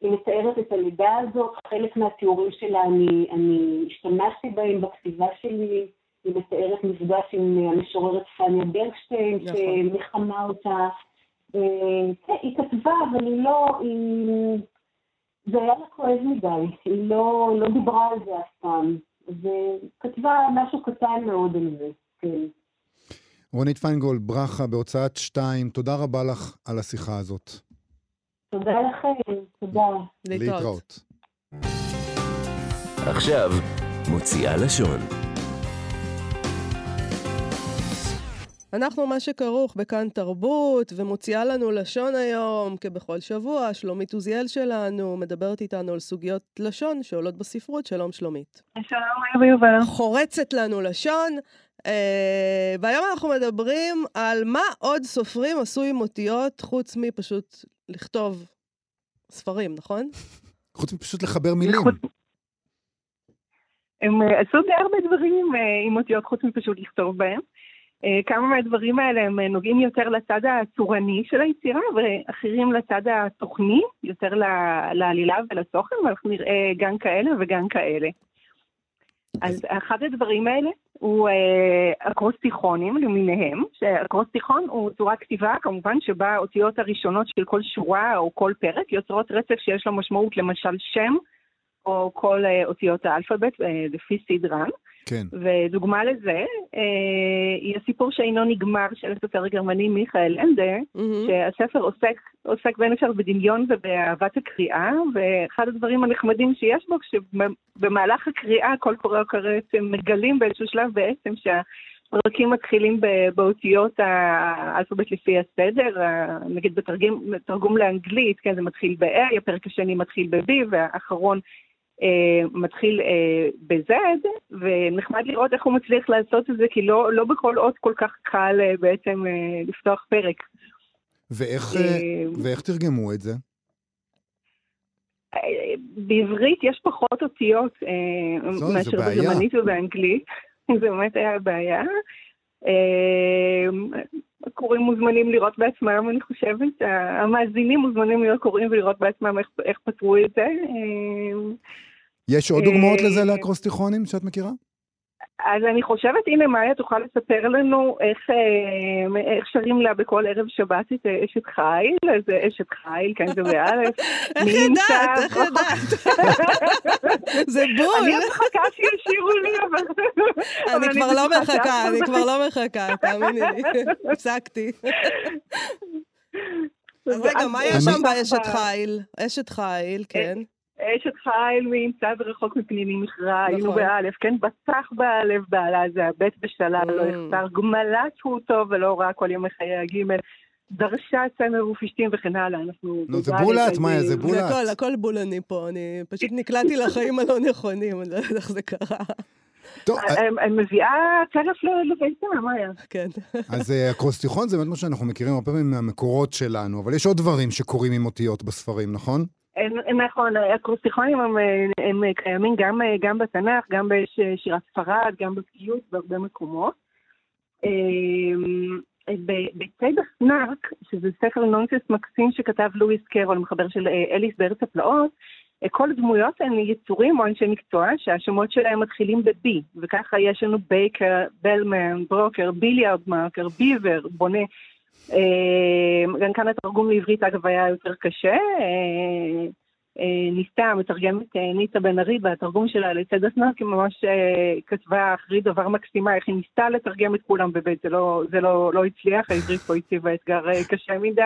היא 0.00 0.10
מתארת 0.12 0.58
את 0.58 0.72
הלידה 0.72 1.16
הזאת, 1.16 1.54
חלק 1.66 1.96
מהתיאורים 1.96 2.50
שלה 2.52 2.82
אני, 2.82 3.26
אני 3.32 3.84
השתמשתי 3.86 4.50
בהם 4.50 4.80
בכתיבה 4.80 5.26
שלי, 5.40 5.86
היא 6.24 6.34
מתארת 6.36 6.84
מפגש 6.84 7.24
עם 7.32 7.68
המשוררת 7.68 8.22
פניה 8.36 8.64
ברקשטיין, 8.64 9.38
נכון. 9.44 9.56
שמחמה 9.56 10.44
אותה. 10.44 10.88
כן, 11.52 12.34
היא 12.42 12.56
כתבה, 12.56 12.92
אבל 13.10 13.26
היא 13.26 13.42
לא, 13.42 13.66
היא... 13.80 14.58
זה 15.52 15.58
היה 15.58 15.66
לה 15.78 15.86
כואב 15.96 16.18
מדי, 16.24 16.76
היא 16.84 17.08
לא, 17.08 17.54
לא 17.60 17.68
דיברה 17.68 18.08
על 18.08 18.18
זה 18.24 18.30
אף 18.38 18.50
פעם, 18.60 18.98
וכתבה 19.28 20.38
משהו 20.54 20.82
קטן 20.82 21.24
מאוד 21.26 21.56
על 21.56 21.70
זה, 21.78 21.88
כן. 22.18 22.46
רונית 23.52 23.78
פיינגולד, 23.78 24.26
ברכה 24.26 24.66
בהוצאת 24.66 25.16
שתיים, 25.16 25.70
תודה 25.70 25.96
רבה 25.96 26.24
לך 26.24 26.56
על 26.64 26.78
השיחה 26.78 27.18
הזאת. 27.18 27.50
תודה 28.50 28.80
לכם, 28.80 29.32
תודה. 29.60 29.88
להתראות. 30.28 30.98
עכשיו, 33.06 33.50
מוציאה 34.10 34.56
לשון. 34.56 35.27
אנחנו 38.72 39.06
מה 39.06 39.20
שכרוך 39.20 39.76
בכאן 39.76 40.08
תרבות, 40.08 40.92
ומוציאה 40.96 41.44
לנו 41.44 41.70
לשון 41.70 42.14
היום, 42.14 42.76
כבכל 42.76 43.20
שבוע, 43.20 43.74
שלומית 43.74 44.14
עוזיאל 44.14 44.46
שלנו 44.46 45.16
מדברת 45.16 45.60
איתנו 45.60 45.92
על 45.92 45.98
סוגיות 45.98 46.42
לשון 46.58 47.02
שעולות 47.02 47.38
בספרות. 47.38 47.86
שלום 47.86 48.12
שלומית. 48.12 48.62
שלום, 48.82 49.44
יובל. 49.50 49.80
חורצת 49.84 50.52
לנו 50.52 50.80
לשון, 50.80 51.32
אה, 51.86 52.74
והיום 52.80 53.04
אנחנו 53.12 53.28
מדברים 53.28 54.04
על 54.14 54.38
מה 54.44 54.66
עוד 54.78 55.02
סופרים 55.02 55.56
עשו 55.60 55.82
עם 55.82 56.00
אותיות, 56.00 56.60
חוץ 56.60 56.96
מפשוט 56.96 57.56
לכתוב 57.88 58.46
ספרים, 59.30 59.74
נכון? 59.78 60.10
חוץ 60.74 60.92
מפשוט 60.92 61.22
לחבר 61.22 61.54
מילים. 61.54 61.80
הם 64.02 64.22
עשו 64.22 64.62
די 64.62 64.72
הרבה 64.78 64.96
דברים 65.06 65.46
אה, 65.54 65.86
עם 65.86 65.96
אותיות 65.96 66.24
חוץ 66.24 66.44
מפשוט 66.44 66.78
לכתוב 66.80 67.18
בהם. 67.18 67.40
אה, 68.04 68.20
כמה 68.26 68.48
מהדברים 68.48 68.98
האלה 68.98 69.20
הם 69.20 69.40
נוגעים 69.40 69.80
יותר 69.80 70.08
לצד 70.08 70.40
הצורני 70.44 71.22
של 71.26 71.40
היצירה, 71.40 71.80
ואחרים 71.96 72.72
לצד 72.72 73.02
התוכני, 73.10 73.82
יותר 74.04 74.34
לעלילה 74.92 75.36
ולתוכן, 75.50 75.96
ואנחנו 76.04 76.30
נראה 76.30 76.72
גם 76.76 76.98
כאלה 76.98 77.30
וגם 77.40 77.68
כאלה. 77.68 78.08
אז 79.42 79.64
אחד 79.68 80.02
הדברים 80.02 80.46
האלה 80.46 80.70
הוא 80.92 81.28
אקרוסטיכונים 81.98 82.96
למיניהם, 82.96 83.62
שאקרוסטיכון 83.72 84.66
הוא 84.68 84.90
צורה 84.90 85.16
כתיבה 85.16 85.54
כמובן 85.62 85.96
שבה 86.00 86.28
האותיות 86.28 86.78
הראשונות 86.78 87.26
של 87.28 87.44
כל 87.44 87.62
שורה 87.62 88.16
או 88.16 88.30
כל 88.34 88.52
פרק 88.60 88.92
יוצרות 88.92 89.30
רצף 89.30 89.58
שיש 89.58 89.86
לו 89.86 89.92
משמעות, 89.92 90.36
למשל 90.36 90.76
שם, 90.78 91.16
או 91.86 92.10
כל 92.14 92.44
אותיות 92.64 93.06
האלפאבית 93.06 93.54
לפי 93.90 94.18
סדרן. 94.28 94.68
כן. 95.06 95.26
ודוגמה 95.32 96.04
לזה, 96.04 96.30
אה, 96.30 96.44
היא 97.60 97.76
הסיפור 97.82 98.10
שאינו 98.10 98.44
נגמר 98.44 98.86
של 98.94 99.12
הסופר 99.12 99.44
הגרמני 99.44 99.88
מיכאל 99.88 100.38
אנדה, 100.40 100.76
mm-hmm. 100.96 101.00
שהספר 101.26 101.78
עוסק, 101.78 102.20
עוסק 102.42 102.78
בין 102.78 102.92
השאר 102.92 103.12
בדמיון 103.12 103.66
ובאהבת 103.68 104.36
הקריאה, 104.36 104.92
ואחד 105.14 105.68
הדברים 105.68 106.04
הנחמדים 106.04 106.54
שיש 106.54 106.86
בו, 106.88 106.96
כשבמהלך 106.98 108.28
הקריאה 108.28 108.74
כל 108.80 108.96
קורא 108.96 109.22
בעצם 109.32 109.90
מגלים 109.90 110.38
באיזשהו 110.38 110.66
שלב 110.66 110.90
בעצם 110.92 111.36
שה... 111.36 111.60
פרקים 112.10 112.50
מתחילים 112.50 113.00
באותיות 113.34 113.92
האלפאבית 113.98 115.12
לפי 115.12 115.38
הסדר, 115.38 116.06
נגיד 116.48 116.74
בתרגום 117.30 117.76
לאנגלית, 117.76 118.40
כן, 118.40 118.54
זה 118.54 118.62
מתחיל 118.62 118.96
ב-A, 118.98 119.36
הפרק 119.36 119.66
השני 119.66 119.94
מתחיל 119.94 120.26
ב-B, 120.30 120.52
והאחרון 120.70 121.38
אה, 121.38 121.42
מתחיל 122.52 123.00
אה, 123.00 123.48
ב-Z, 123.66 123.92
ונחמד 124.50 125.22
לראות 125.26 125.52
איך 125.52 125.62
הוא 125.64 125.72
מצליח 125.72 126.08
לעשות 126.08 126.50
את 126.50 126.56
זה, 126.56 126.64
כי 126.70 126.82
לא, 126.82 127.12
לא 127.12 127.24
בכל 127.24 127.58
אות 127.58 127.78
כל 127.78 127.92
כך 127.96 128.16
קל 128.22 128.60
אה, 128.60 128.74
בעצם 128.80 129.26
אה, 129.26 129.62
לפתוח 129.66 130.06
פרק. 130.08 130.42
ואיך, 131.30 131.76
אה, 131.76 131.80
אה 131.80 132.24
ואיך 132.42 132.60
תרגמו 132.60 133.12
את 133.12 133.20
זה? 133.20 133.32
אה, 135.34 135.40
בעברית 135.96 136.58
יש 136.62 136.80
פחות 136.84 137.22
אותיות 137.22 137.72
אה, 137.86 138.50
מאשר 138.74 138.98
בגרמנית 139.10 139.54
ובאנגלית, 139.54 140.24
זה 140.80 140.80
באמת 140.80 141.16
היה 141.16 141.38
בעיה. 141.38 141.82
הקוראים 144.46 144.82
מוזמנים 144.82 145.30
לראות 145.30 145.58
בעצמם, 145.58 146.06
אני 146.10 146.20
חושבת, 146.20 146.72
המאזינים 147.22 147.80
מוזמנים 147.80 148.22
להיות 148.22 148.40
קוראים 148.40 148.68
ולראות 148.70 148.98
בעצמם 148.98 149.38
איך, 149.38 149.48
איך 149.64 149.78
פתרו 149.84 150.16
את 150.16 150.30
זה. 150.36 150.46
יש 152.28 152.50
עוד 152.50 152.64
דוגמאות 152.64 153.00
לזה 153.00 153.24
לאקרוסטיכונים 153.24 154.06
שאת 154.06 154.24
מכירה? 154.24 154.50
אז 155.44 155.62
אני 155.70 155.82
חושבת, 155.82 156.24
הנה, 156.26 156.46
מאיה 156.46 156.74
תוכל 156.74 156.98
לספר 156.98 157.48
לנו 157.48 157.96
איך, 158.00 158.18
אה, 158.30 159.34
איך 159.36 159.44
שרים 159.52 159.80
לה 159.80 159.94
בכל 159.94 160.24
ערב 160.26 160.46
שבת 160.48 160.92
את 160.94 161.06
אה, 161.06 161.24
אשת 161.24 161.46
חיל, 161.54 162.10
אז 162.16 162.48
אשת 162.48 162.66
חיל, 162.82 163.12
כן, 163.16 163.26
זה 163.26 163.42
באלף. 163.42 163.94
איך 164.36 164.46
ידעת? 164.46 165.18
איך 165.18 165.36
ידעת? 165.36 166.16
זה 167.54 167.64
בול. 167.76 167.86
אני 168.02 168.14
עוד 168.14 168.24
מחכה 168.28 168.62
שישירו 168.74 169.30
לי, 169.42 169.50
אבל... 169.70 170.04
אני 170.76 170.94
כבר 170.94 171.12
לא 171.12 171.28
מחכה, 171.40 171.88
אני 171.88 172.00
כבר 172.06 172.24
לא 172.24 172.46
מחכה, 172.46 172.96
תאמיני 173.00 173.40
לי. 173.40 173.84
הפסקתי. 174.12 174.72
אז 177.06 177.20
רגע, 177.20 177.46
מה 177.52 177.64
יש 177.64 177.84
שם 177.84 178.02
באשת 178.02 178.46
חיל? 178.46 179.00
אשת 179.20 179.48
חיל, 179.48 180.04
כן. 180.08 180.38
אשת 180.80 181.12
חיל 181.22 181.68
מימצא 181.68 182.12
ורחוק 182.18 182.56
מפניני 182.56 182.96
מכרע, 182.96 183.44
היינו 183.44 183.64
נכון. 183.64 183.74
באלף, 183.74 184.14
כן? 184.20 184.34
בטח 184.40 184.88
באלף 184.92 185.42
בעלה 185.48 185.82
זה 185.94 186.06
הבט 186.06 186.32
בשלה, 186.40 186.84
לא 186.84 187.02
mm. 187.02 187.06
יחסר, 187.06 187.46
גמלת 187.52 188.12
הוא 188.22 188.40
טוב 188.46 188.68
ולא 188.70 189.00
רע 189.00 189.12
כל 189.12 189.30
ימי 189.30 189.50
חיי 189.50 189.76
הגימל. 189.76 190.16
דרשה 190.70 191.22
צמר 191.38 191.68
ופשתים 191.68 192.10
וכן 192.12 192.36
הלאה, 192.36 192.60
אנחנו... 192.60 193.04
נו, 193.08 193.20
זה 193.20 193.32
בולט, 193.42 193.78
מאיה, 193.78 194.02
זה 194.02 194.16
בולט. 194.16 194.38
הכל, 194.38 194.68
הכל 194.72 194.96
בולני 194.96 195.40
פה, 195.46 195.68
אני 195.68 196.02
פשוט 196.08 196.30
נקלעתי 196.32 196.76
לחיים 196.76 197.18
הלא 197.18 197.38
נכונים, 197.40 198.00
אני 198.00 198.10
לא 198.10 198.16
יודעת 198.16 198.32
איך 198.32 198.52
זה 198.52 198.62
קרה. 198.62 198.98
טוב, 199.84 199.98
אני 200.08 200.38
אה, 200.40 200.48
מביאה 200.48 200.88
טרף 201.32 201.56
לביתה, 201.92 202.26
מאיה. 202.44 202.70
כן. 202.90 203.08
אז 203.48 203.72
אקרוסטיכון 203.90 204.42
אה, 204.42 204.48
זה 204.48 204.56
באמת 204.56 204.68
מה 204.68 204.76
שאנחנו 204.76 205.06
מכירים 205.06 205.34
הרבה 205.34 205.44
פעמים 205.44 205.70
מהמקורות 205.70 206.32
שלנו, 206.32 206.82
אבל 206.82 206.94
יש 206.94 207.06
עוד 207.06 207.16
דברים 207.16 207.50
שקורים 207.50 207.92
עם 207.92 208.06
אותיות 208.06 208.42
בספרים, 208.42 208.92
נכון? 208.92 209.24
נכון, 210.06 210.36
הקרוסטיכונים 210.36 211.20
הם, 211.20 211.36
הם 211.78 212.12
קיימים 212.12 212.54
גם, 212.58 212.80
גם 213.00 213.18
בתנ"ך, 213.18 213.64
גם 213.70 213.88
בשירת 213.88 214.62
ספרד, 214.70 215.14
גם 215.20 215.34
בפיוט, 215.34 215.82
בהרבה 215.92 216.18
מקומות. 216.18 216.74
אמ, 217.64 218.80
בציד 219.54 219.98
הסנארק, 219.98 220.72
שזה 220.90 221.08
ספר 221.24 221.44
נונסס 221.44 221.90
מקסים 221.90 222.32
שכתב 222.32 222.70
לואיס 222.74 223.00
קרול, 223.10 223.38
מחבר 223.38 223.68
של 223.68 223.88
אה, 223.88 224.04
אליס 224.16 224.34
בארץ 224.38 224.62
הפלאות, 224.62 225.10
אה, 225.62 225.68
כל 225.68 225.90
הדמויות 225.90 226.40
הן 226.40 226.52
יצורים 226.58 227.20
או 227.20 227.26
אנשי 227.26 227.46
מקצוע 227.46 227.88
שהשמות 227.96 228.52
שלהם 228.52 228.80
מתחילים 228.80 229.22
ב-B, 229.22 229.48
וככה 229.76 230.20
יש 230.20 230.42
לנו 230.42 230.58
בייקר, 230.70 231.24
בלמן, 231.42 232.04
ברוקר, 232.10 232.50
ביליארד 232.50 233.00
מרקר, 233.06 233.48
ביבר, 233.58 234.00
בונה. 234.10 234.42
אה, 235.12 236.18
גם 236.20 236.32
כאן 236.32 236.48
התרגום 236.48 236.90
לעברית 236.90 237.22
אגב 237.22 237.46
היה 237.46 237.68
יותר 237.68 237.94
קשה. 238.00 238.36
אה, 238.60 239.46
אה, 239.98 240.30
ניסתה, 240.32 240.62
המתרגמת 240.62 241.36
ניצה 241.54 241.80
בן 241.80 241.98
ארי, 241.98 242.18
בתרגום 242.18 242.68
שלה 242.68 242.92
לצד 242.92 243.24
הסנארק, 243.24 243.58
היא 243.58 243.66
ממש 243.66 244.04
כתבה 244.66 245.14
אחרי 245.14 245.40
דבר 245.40 245.68
מקסימה, 245.68 246.16
איך 246.16 246.24
היא 246.28 246.36
ניסתה 246.36 246.70
לתרגם 246.70 247.14
את 247.14 247.20
כולם 247.26 247.52
בבית, 247.52 247.78
זה 247.82 247.88
לא, 247.88 248.22
זה 248.30 248.40
לא, 248.40 248.70
לא 248.74 248.84
הצליח, 248.84 249.30
העברית 249.30 249.60
פה 249.60 249.76
הציבה 249.76 250.14
אתגר 250.14 250.40
קשה 250.68 250.98
מדי. 250.98 251.22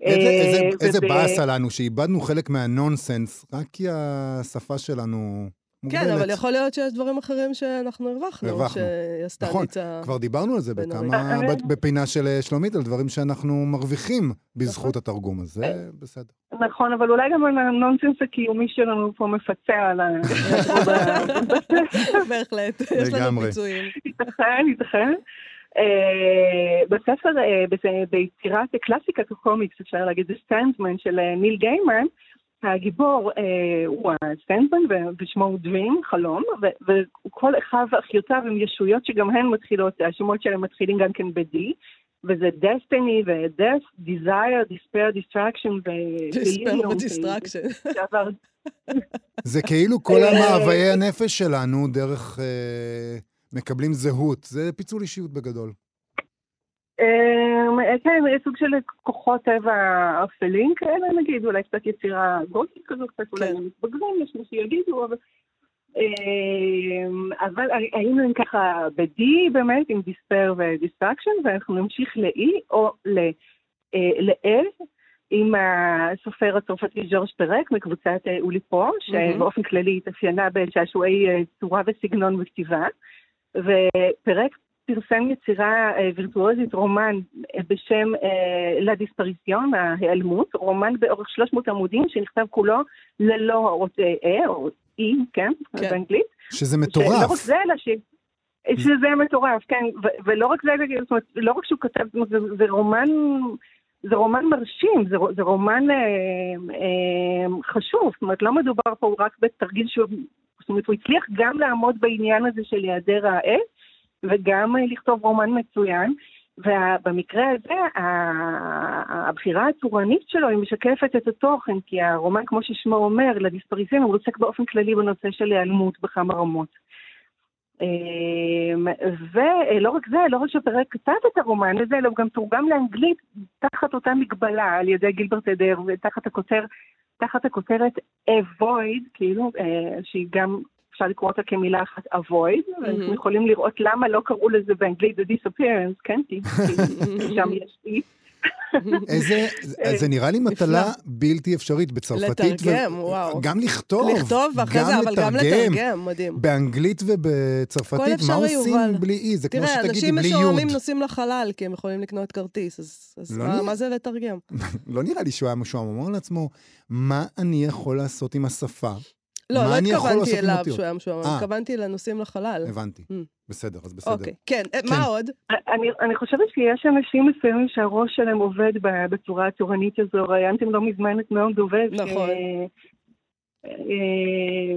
איזה, 0.00 0.28
איזה, 0.28 0.68
איזה 0.80 1.00
באסה 1.00 1.46
לנו 1.46 1.70
שאיבדנו 1.70 2.20
חלק 2.20 2.50
מהנונסנס, 2.50 3.46
רק 3.52 3.66
כי 3.72 3.84
השפה 3.88 4.78
שלנו 4.78 5.48
מוגבלת. 5.84 6.02
כן, 6.02 6.10
אבל 6.10 6.30
יכול 6.30 6.50
להיות 6.50 6.74
שיש 6.74 6.92
דברים 6.92 7.18
אחרים 7.18 7.54
שאנחנו 7.54 8.10
הרווחנו, 8.10 8.48
הרווחנו. 8.48 8.82
שעשתה 9.22 9.46
נכון, 9.46 9.60
ניצה... 9.60 10.00
כבר 10.02 10.18
דיברנו 10.18 10.54
על 10.54 10.60
זה 10.60 10.74
בכמה, 10.74 11.40
בפינה 11.68 12.06
של 12.06 12.26
אה, 12.26 12.42
שלומית, 12.42 12.74
על 12.74 12.82
דברים 12.82 13.08
שאנחנו 13.08 13.66
מרוויחים 13.66 14.32
בזכות 14.56 14.96
נכון. 14.96 14.98
התרגום, 14.98 15.40
אז 15.40 15.48
זה 15.48 15.64
אה, 15.64 15.88
בסדר. 16.00 16.32
נכון, 16.60 16.92
אבל 16.92 17.10
אולי 17.10 17.30
גם 17.32 17.44
הנונסנס 17.44 18.16
הקיומי 18.20 18.68
שלנו 18.68 19.12
פה 19.16 19.26
מפצה 19.26 19.90
על 19.90 20.00
ה... 20.00 20.08
בהחלט, 22.28 22.80
יש 22.80 23.14
לנו 23.14 23.40
פיצויים. 23.40 23.84
ייתכן, 24.04 24.64
ייתכן. 24.68 25.12
Uh, 25.78 26.88
בספר, 26.88 27.28
ביצירת 28.10 28.68
קלאסיקת 28.82 29.30
הקומיקס, 29.30 29.80
אפשר 29.80 30.04
להגיד, 30.04 30.26
זה 30.26 30.34
סטנדמן 30.44 30.98
של 30.98 31.20
ניל 31.36 31.56
גיימן, 31.56 32.04
הגיבור 32.72 33.30
אה, 33.38 33.86
הוא 33.86 34.12
הסטנדמן 34.12 35.14
ושמו 35.20 35.44
הוא 35.44 35.58
דרים, 35.58 36.00
חלום, 36.04 36.42
וכל 37.26 37.52
אחיו 37.58 37.86
ואחיותיו 37.92 38.42
הם 38.46 38.56
ישויות 38.56 39.06
שגם 39.06 39.30
הן 39.30 39.46
מתחילות, 39.46 39.94
השמות 40.08 40.42
שלהם 40.42 40.60
מתחילים 40.60 40.98
גם 40.98 41.12
כן 41.12 41.34
ב-D, 41.34 41.58
וזה 42.24 42.48
דסטיני 42.54 43.22
ו-death, 43.26 44.06
desire, 44.06 44.72
despair, 44.72 45.16
distraction 45.18 45.72
ו... 45.86 45.90
despair 46.32 46.88
ו-distraction. 46.88 48.32
זה 49.44 49.62
כאילו 49.62 50.02
כל 50.02 50.20
המאוויי 50.22 50.90
הנפש 50.90 51.38
שלנו 51.38 51.88
דרך... 51.88 52.38
אה, 52.38 53.18
מקבלים 53.54 53.92
זהות, 53.92 54.44
זה 54.44 54.72
פיצול 54.72 55.02
אישיות 55.02 55.32
בגדול. 55.32 55.72
אה, 57.00 57.98
כן, 58.04 58.22
סוג 58.44 58.56
של 58.56 58.66
כוחות 59.02 59.42
טבע 59.42 59.74
אפלים 60.24 60.74
כאלה, 60.76 61.08
נגיד, 61.20 61.46
אולי 61.46 61.62
קצת 61.62 61.86
יצירה 61.86 62.40
גותית 62.50 62.82
כזו, 62.86 63.06
קצת 63.06 63.24
אולי 63.32 63.46
כן. 63.46 63.62
מתבגרים, 63.62 64.14
יש 64.22 64.34
מי 64.34 64.44
שיגידו, 64.44 65.04
אבל... 65.04 65.16
אה, 65.96 67.46
אבל 67.46 67.66
היינו 67.92 68.22
עם 68.22 68.32
ככה 68.32 68.88
ב-D 68.96 69.22
באמת, 69.52 69.86
עם 69.88 70.00
despair 70.00 70.54
ו 70.56 70.62
destruction, 70.62 71.30
ואנחנו 71.44 71.74
נמשיך 71.74 72.16
ל-E 72.16 72.60
או 72.70 72.92
ל-L, 73.04 74.84
עם 75.30 75.52
הסופר 75.54 76.56
הצרפתי 76.56 77.06
ז'ורז' 77.10 77.28
פרק 77.36 77.70
מקבוצת 77.72 78.20
אה, 78.26 78.38
אוליפו, 78.40 78.90
שבאופן 79.00 79.62
כללי 79.62 79.96
התאפיינה 79.96 80.48
בשעשועי 80.52 81.28
אה, 81.28 81.40
צורה 81.60 81.82
וסגנון 81.86 82.40
וכתיבה. 82.40 82.86
ופרק 83.56 84.56
פרסם 84.86 85.30
יצירה 85.30 85.92
אה, 85.96 86.10
וירטואוזית, 86.14 86.74
רומן 86.74 87.16
אה, 87.54 87.60
בשם 87.68 88.12
לה 88.80 88.94
דיספריסיון, 88.94 89.74
ההיעלמות, 89.74 90.54
רומן 90.54 90.92
באורך 90.98 91.30
300 91.30 91.68
עמודים 91.68 92.04
שנכתב 92.08 92.44
כולו 92.50 92.76
ללא 93.20 93.68
האות 93.68 93.98
אה 94.24 94.46
או 94.46 94.68
אי, 94.98 95.14
כן, 95.32 95.52
כן. 95.76 95.90
באנגלית. 95.90 96.26
שזה 96.52 96.76
לא 96.76 96.82
מטורף. 96.82 97.30
רק 97.30 97.36
זה, 97.36 97.54
אלא 97.64 97.74
ש... 97.76 97.88
שזה 98.78 99.08
מטורף, 99.24 99.62
כן, 99.68 99.84
ו- 100.04 100.18
ולא 100.24 100.46
רק 100.46 100.62
זה, 100.62 100.70
זאת 101.00 101.10
אומרת, 101.10 101.24
לא 101.36 101.52
רק 101.52 101.64
שהוא 101.64 101.78
כתב, 101.80 102.04
זאת 102.04 102.14
אומרת, 102.14 102.28
זה, 102.28 102.38
זה 102.58 102.64
רומן, 102.68 103.08
זה 104.02 104.16
רומן 104.16 104.44
מרשים, 104.44 105.08
זה, 105.08 105.16
זה 105.36 105.42
רומן 105.42 105.90
אה, 105.90 105.96
אה, 106.74 107.46
חשוב, 107.64 108.12
זאת 108.12 108.22
אומרת, 108.22 108.42
לא 108.42 108.52
מדובר 108.52 108.94
פה 109.00 109.14
רק 109.18 109.36
בתרגיל 109.40 109.86
שהוא, 109.88 110.06
זאת 110.60 110.68
אומרת, 110.68 110.86
הוא 110.86 110.94
הצליח 110.94 111.24
גם 111.32 111.58
לעמוד 111.58 111.96
בעניין 112.00 112.46
הזה 112.46 112.60
של 112.64 112.76
היעדר 112.76 113.26
העט, 113.26 113.73
וגם 114.30 114.76
לכתוב 114.90 115.24
רומן 115.24 115.50
מצוין. 115.58 116.14
ובמקרה 116.58 117.44
הזה, 117.50 117.74
הבחירה 119.08 119.68
הצורנית 119.68 120.28
שלו 120.28 120.48
היא 120.48 120.58
משקפת 120.58 121.16
את 121.16 121.28
התוכן, 121.28 121.80
כי 121.86 122.02
הרומן, 122.02 122.42
כמו 122.46 122.62
ששמו 122.62 122.96
אומר, 122.96 123.38
לדיספריזם, 123.38 124.02
הוא 124.02 124.14
עוסק 124.14 124.38
באופן 124.38 124.64
כללי 124.64 124.94
בנושא 124.94 125.30
של 125.30 125.52
היעלמות 125.52 126.00
בכמה 126.02 126.34
רמות. 126.34 126.68
אמ, 127.80 128.86
ולא 129.32 129.90
רק 129.90 130.08
זה, 130.08 130.16
לא 130.30 130.38
רק 130.38 130.50
שפרק 130.50 130.86
כתב 130.90 131.12
את 131.32 131.38
הרומן 131.38 131.78
הזה, 131.78 131.98
אלא 131.98 132.08
הוא 132.08 132.16
גם 132.16 132.28
תורגם 132.28 132.68
לאנגלית 132.68 133.18
תחת 133.58 133.94
אותה 133.94 134.14
מגבלה 134.14 134.72
על 134.72 134.88
ידי 134.88 135.12
גילברט 135.12 135.48
אדר, 135.48 135.78
ותחת 135.86 136.26
הכותר, 136.26 136.64
תחת 137.16 137.44
הכותרת 137.44 137.92
avoid, 138.30 139.08
כאילו, 139.14 139.50
אה, 139.58 139.98
שהיא 140.02 140.26
גם, 140.30 140.58
אפשר 140.94 141.04
לקרוא 141.04 141.30
אותה 141.30 141.42
כמילה 141.46 141.82
אחת 141.82 142.02
avoid, 142.14 142.82
ואנחנו 142.82 143.14
יכולים 143.14 143.46
לראות 143.46 143.72
למה 143.80 144.08
לא 144.08 144.20
קראו 144.24 144.48
לזה 144.48 144.74
באנגלית 144.74 145.18
the 145.18 145.22
disappearance, 145.22 146.00
כן? 146.04 146.20
כי 146.28 146.40
שם 147.34 147.52
יש 147.52 147.78
אי. 147.86 148.00
איזה, 149.08 149.46
זה 149.96 150.08
נראה 150.08 150.30
לי 150.30 150.38
מטלה 150.38 150.92
בלתי 151.04 151.54
אפשרית 151.54 151.92
בצרפתית. 151.92 152.62
לתרגם, 152.62 152.98
וואו. 152.98 153.40
גם 153.40 153.60
לכתוב, 153.60 154.10
לכתוב, 154.10 154.52
ואחרי 154.56 154.84
זה, 154.84 154.98
אבל 154.98 155.14
גם 155.16 155.36
לתרגם, 155.36 156.04
מדהים. 156.04 156.42
באנגלית 156.42 157.02
ובצרפתית, 157.06 158.20
מה 158.28 158.34
עושים. 158.34 158.76
בלי 159.00 159.16
אי? 159.18 159.36
זה 159.36 159.48
כמו 159.48 159.60
תראה, 159.60 159.74
שתגידי 159.74 159.90
אנשים 159.90 160.14
בלי 160.14 160.28
משועממים 160.28 160.68
יוד. 160.68 160.72
נוסעים 160.72 161.02
לחלל, 161.02 161.50
כי 161.56 161.66
הם 161.66 161.72
יכולים 161.72 162.00
לקנות 162.00 162.32
כרטיס, 162.32 162.80
אז, 162.80 163.14
אז 163.18 163.38
לא 163.38 163.64
מה 163.64 163.74
זה 163.74 163.88
לתרגם? 163.88 164.38
לא 164.94 165.02
נראה 165.02 165.22
לי 165.22 165.30
שהוא 165.30 165.46
היה 165.46 165.56
משועמם, 165.56 165.94
הוא 165.94 166.02
אמר 166.02 166.10
לעצמו, 166.10 166.50
מה 166.90 167.24
אני 167.38 167.64
יכול 167.64 167.96
לעשות 167.96 168.34
עם 168.34 168.44
השפה? 168.44 168.92
לא, 169.52 169.60
לא 169.64 169.74
התכוונתי 169.76 170.38
אליו? 170.38 170.64
שהוא 170.64 170.82
היה 170.82 170.92
משועמם, 170.92 171.22
אה. 171.24 171.34
התכוונתי 171.36 171.76
לנוסעים 171.76 172.20
לחלל. 172.20 172.64
הבנתי. 172.68 173.02
Mm. 173.02 173.14
בסדר, 173.48 173.78
אז 173.84 173.94
בסדר. 173.94 174.12
אוקיי, 174.12 174.34
כן, 174.46 174.62
אה, 174.74 174.80
מה 174.90 175.04
עוד? 175.04 175.30
אני, 175.50 175.88
אני 176.00 176.16
חושבת 176.16 176.48
שיש 176.48 176.86
אנשים 176.86 177.26
מסוימים 177.26 177.66
שהראש 177.68 178.16
שלהם 178.16 178.38
עובד 178.38 178.72
בצורה 179.10 179.46
הצורנית 179.46 179.98
הזו, 179.98 180.24
ראיינתם 180.24 180.70
לא 180.70 180.80
מזמן 180.80 181.20
את 181.20 181.32
נאום 181.32 181.52
דובב. 181.52 181.88
נכון. 181.92 182.28
ש- 182.28 182.70
אה, 183.66 184.76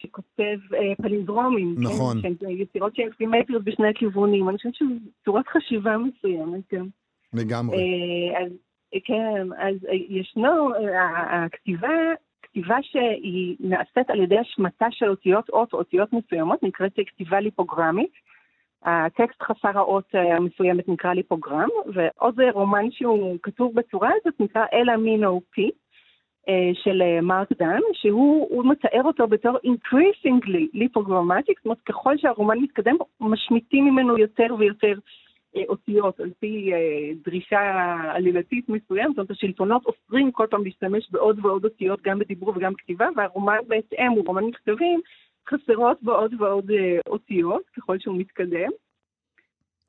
שכותב 0.00 0.58
פלינדרומים. 1.02 1.74
נכון. 1.78 2.22
כן, 2.22 2.32
שהן 2.40 2.50
יצירות 2.50 2.96
שהן 2.96 3.08
סימטריות 3.18 3.64
בשני 3.64 3.88
הכיוונים. 3.88 4.48
אני 4.48 4.56
חושבת 4.56 4.74
שזו 4.74 4.90
צורת 5.24 5.48
חשיבה 5.48 5.96
מסוימת, 5.98 6.60
כן. 6.68 6.84
לגמרי. 7.32 7.76
אז 8.44 8.52
כן, 9.04 9.52
אז 9.58 9.74
ישנו, 10.08 10.70
הכתיבה, 11.30 11.88
כתיבה 12.54 12.76
שהיא 12.82 13.56
נעשית 13.60 14.10
על 14.10 14.20
ידי 14.20 14.38
השמטה 14.38 14.86
של 14.90 15.08
אותיות 15.08 15.50
אות 15.50 15.72
או 15.72 15.78
אותיות 15.78 16.12
מסוימות, 16.12 16.62
נקראת 16.62 16.92
כתיבה 17.06 17.40
ליפוגרמית. 17.40 18.10
הטקסט 18.82 19.42
חסר 19.42 19.78
האות 19.78 20.04
אה, 20.14 20.36
המסוימת 20.36 20.88
נקרא 20.88 21.12
ליפוגרם, 21.12 21.68
ועוד 21.94 22.40
רומן 22.52 22.90
שהוא 22.90 23.36
כתוב 23.42 23.74
בצורה 23.74 24.10
הזאת 24.20 24.40
נקרא 24.40 24.64
אלה 24.72 24.96
מינו 24.96 25.40
פי. 25.50 25.70
אה, 26.48 26.70
של 26.74 27.02
אה, 27.02 27.20
מרק 27.20 27.48
דן, 27.58 27.80
שהוא 27.92 28.46
הוא 28.50 28.64
מתאר 28.66 29.02
אותו 29.04 29.26
בתור 29.26 29.56
increasingly 29.56 30.66
ליפוגרמטיק, 30.74 31.58
זאת 31.58 31.64
אומרת 31.64 31.80
ככל 31.80 32.18
שהרומן 32.18 32.58
מתקדם, 32.58 32.96
משמיטים 33.20 33.84
ממנו 33.84 34.18
יותר 34.18 34.46
ויותר 34.58 34.94
אותיות 35.68 36.20
על 36.20 36.30
פי 36.38 36.72
אה, 36.72 37.12
דרישה 37.24 37.60
עלילתית 38.14 38.68
מסוימת, 38.68 39.10
זאת 39.10 39.18
אומרת 39.18 39.30
השלטונות 39.30 39.82
אוסרים 39.86 40.32
כל 40.32 40.46
פעם 40.50 40.64
להשתמש 40.64 41.10
בעוד 41.10 41.38
ועוד 41.44 41.64
אותיות 41.64 42.02
גם 42.02 42.18
בדיבור 42.18 42.48
וגם 42.56 42.72
בכתיבה, 42.72 43.06
והרומן 43.16 43.56
בהתאם 43.68 44.10
הוא 44.16 44.26
רומן 44.26 44.44
מכתבים, 44.44 45.00
חסרות 45.48 46.02
בו 46.02 46.12
עוד 46.12 46.34
ועוד 46.40 46.70
אה, 46.70 46.98
אותיות 47.06 47.62
ככל 47.76 47.98
שהוא 47.98 48.18
מתקדם. 48.18 48.70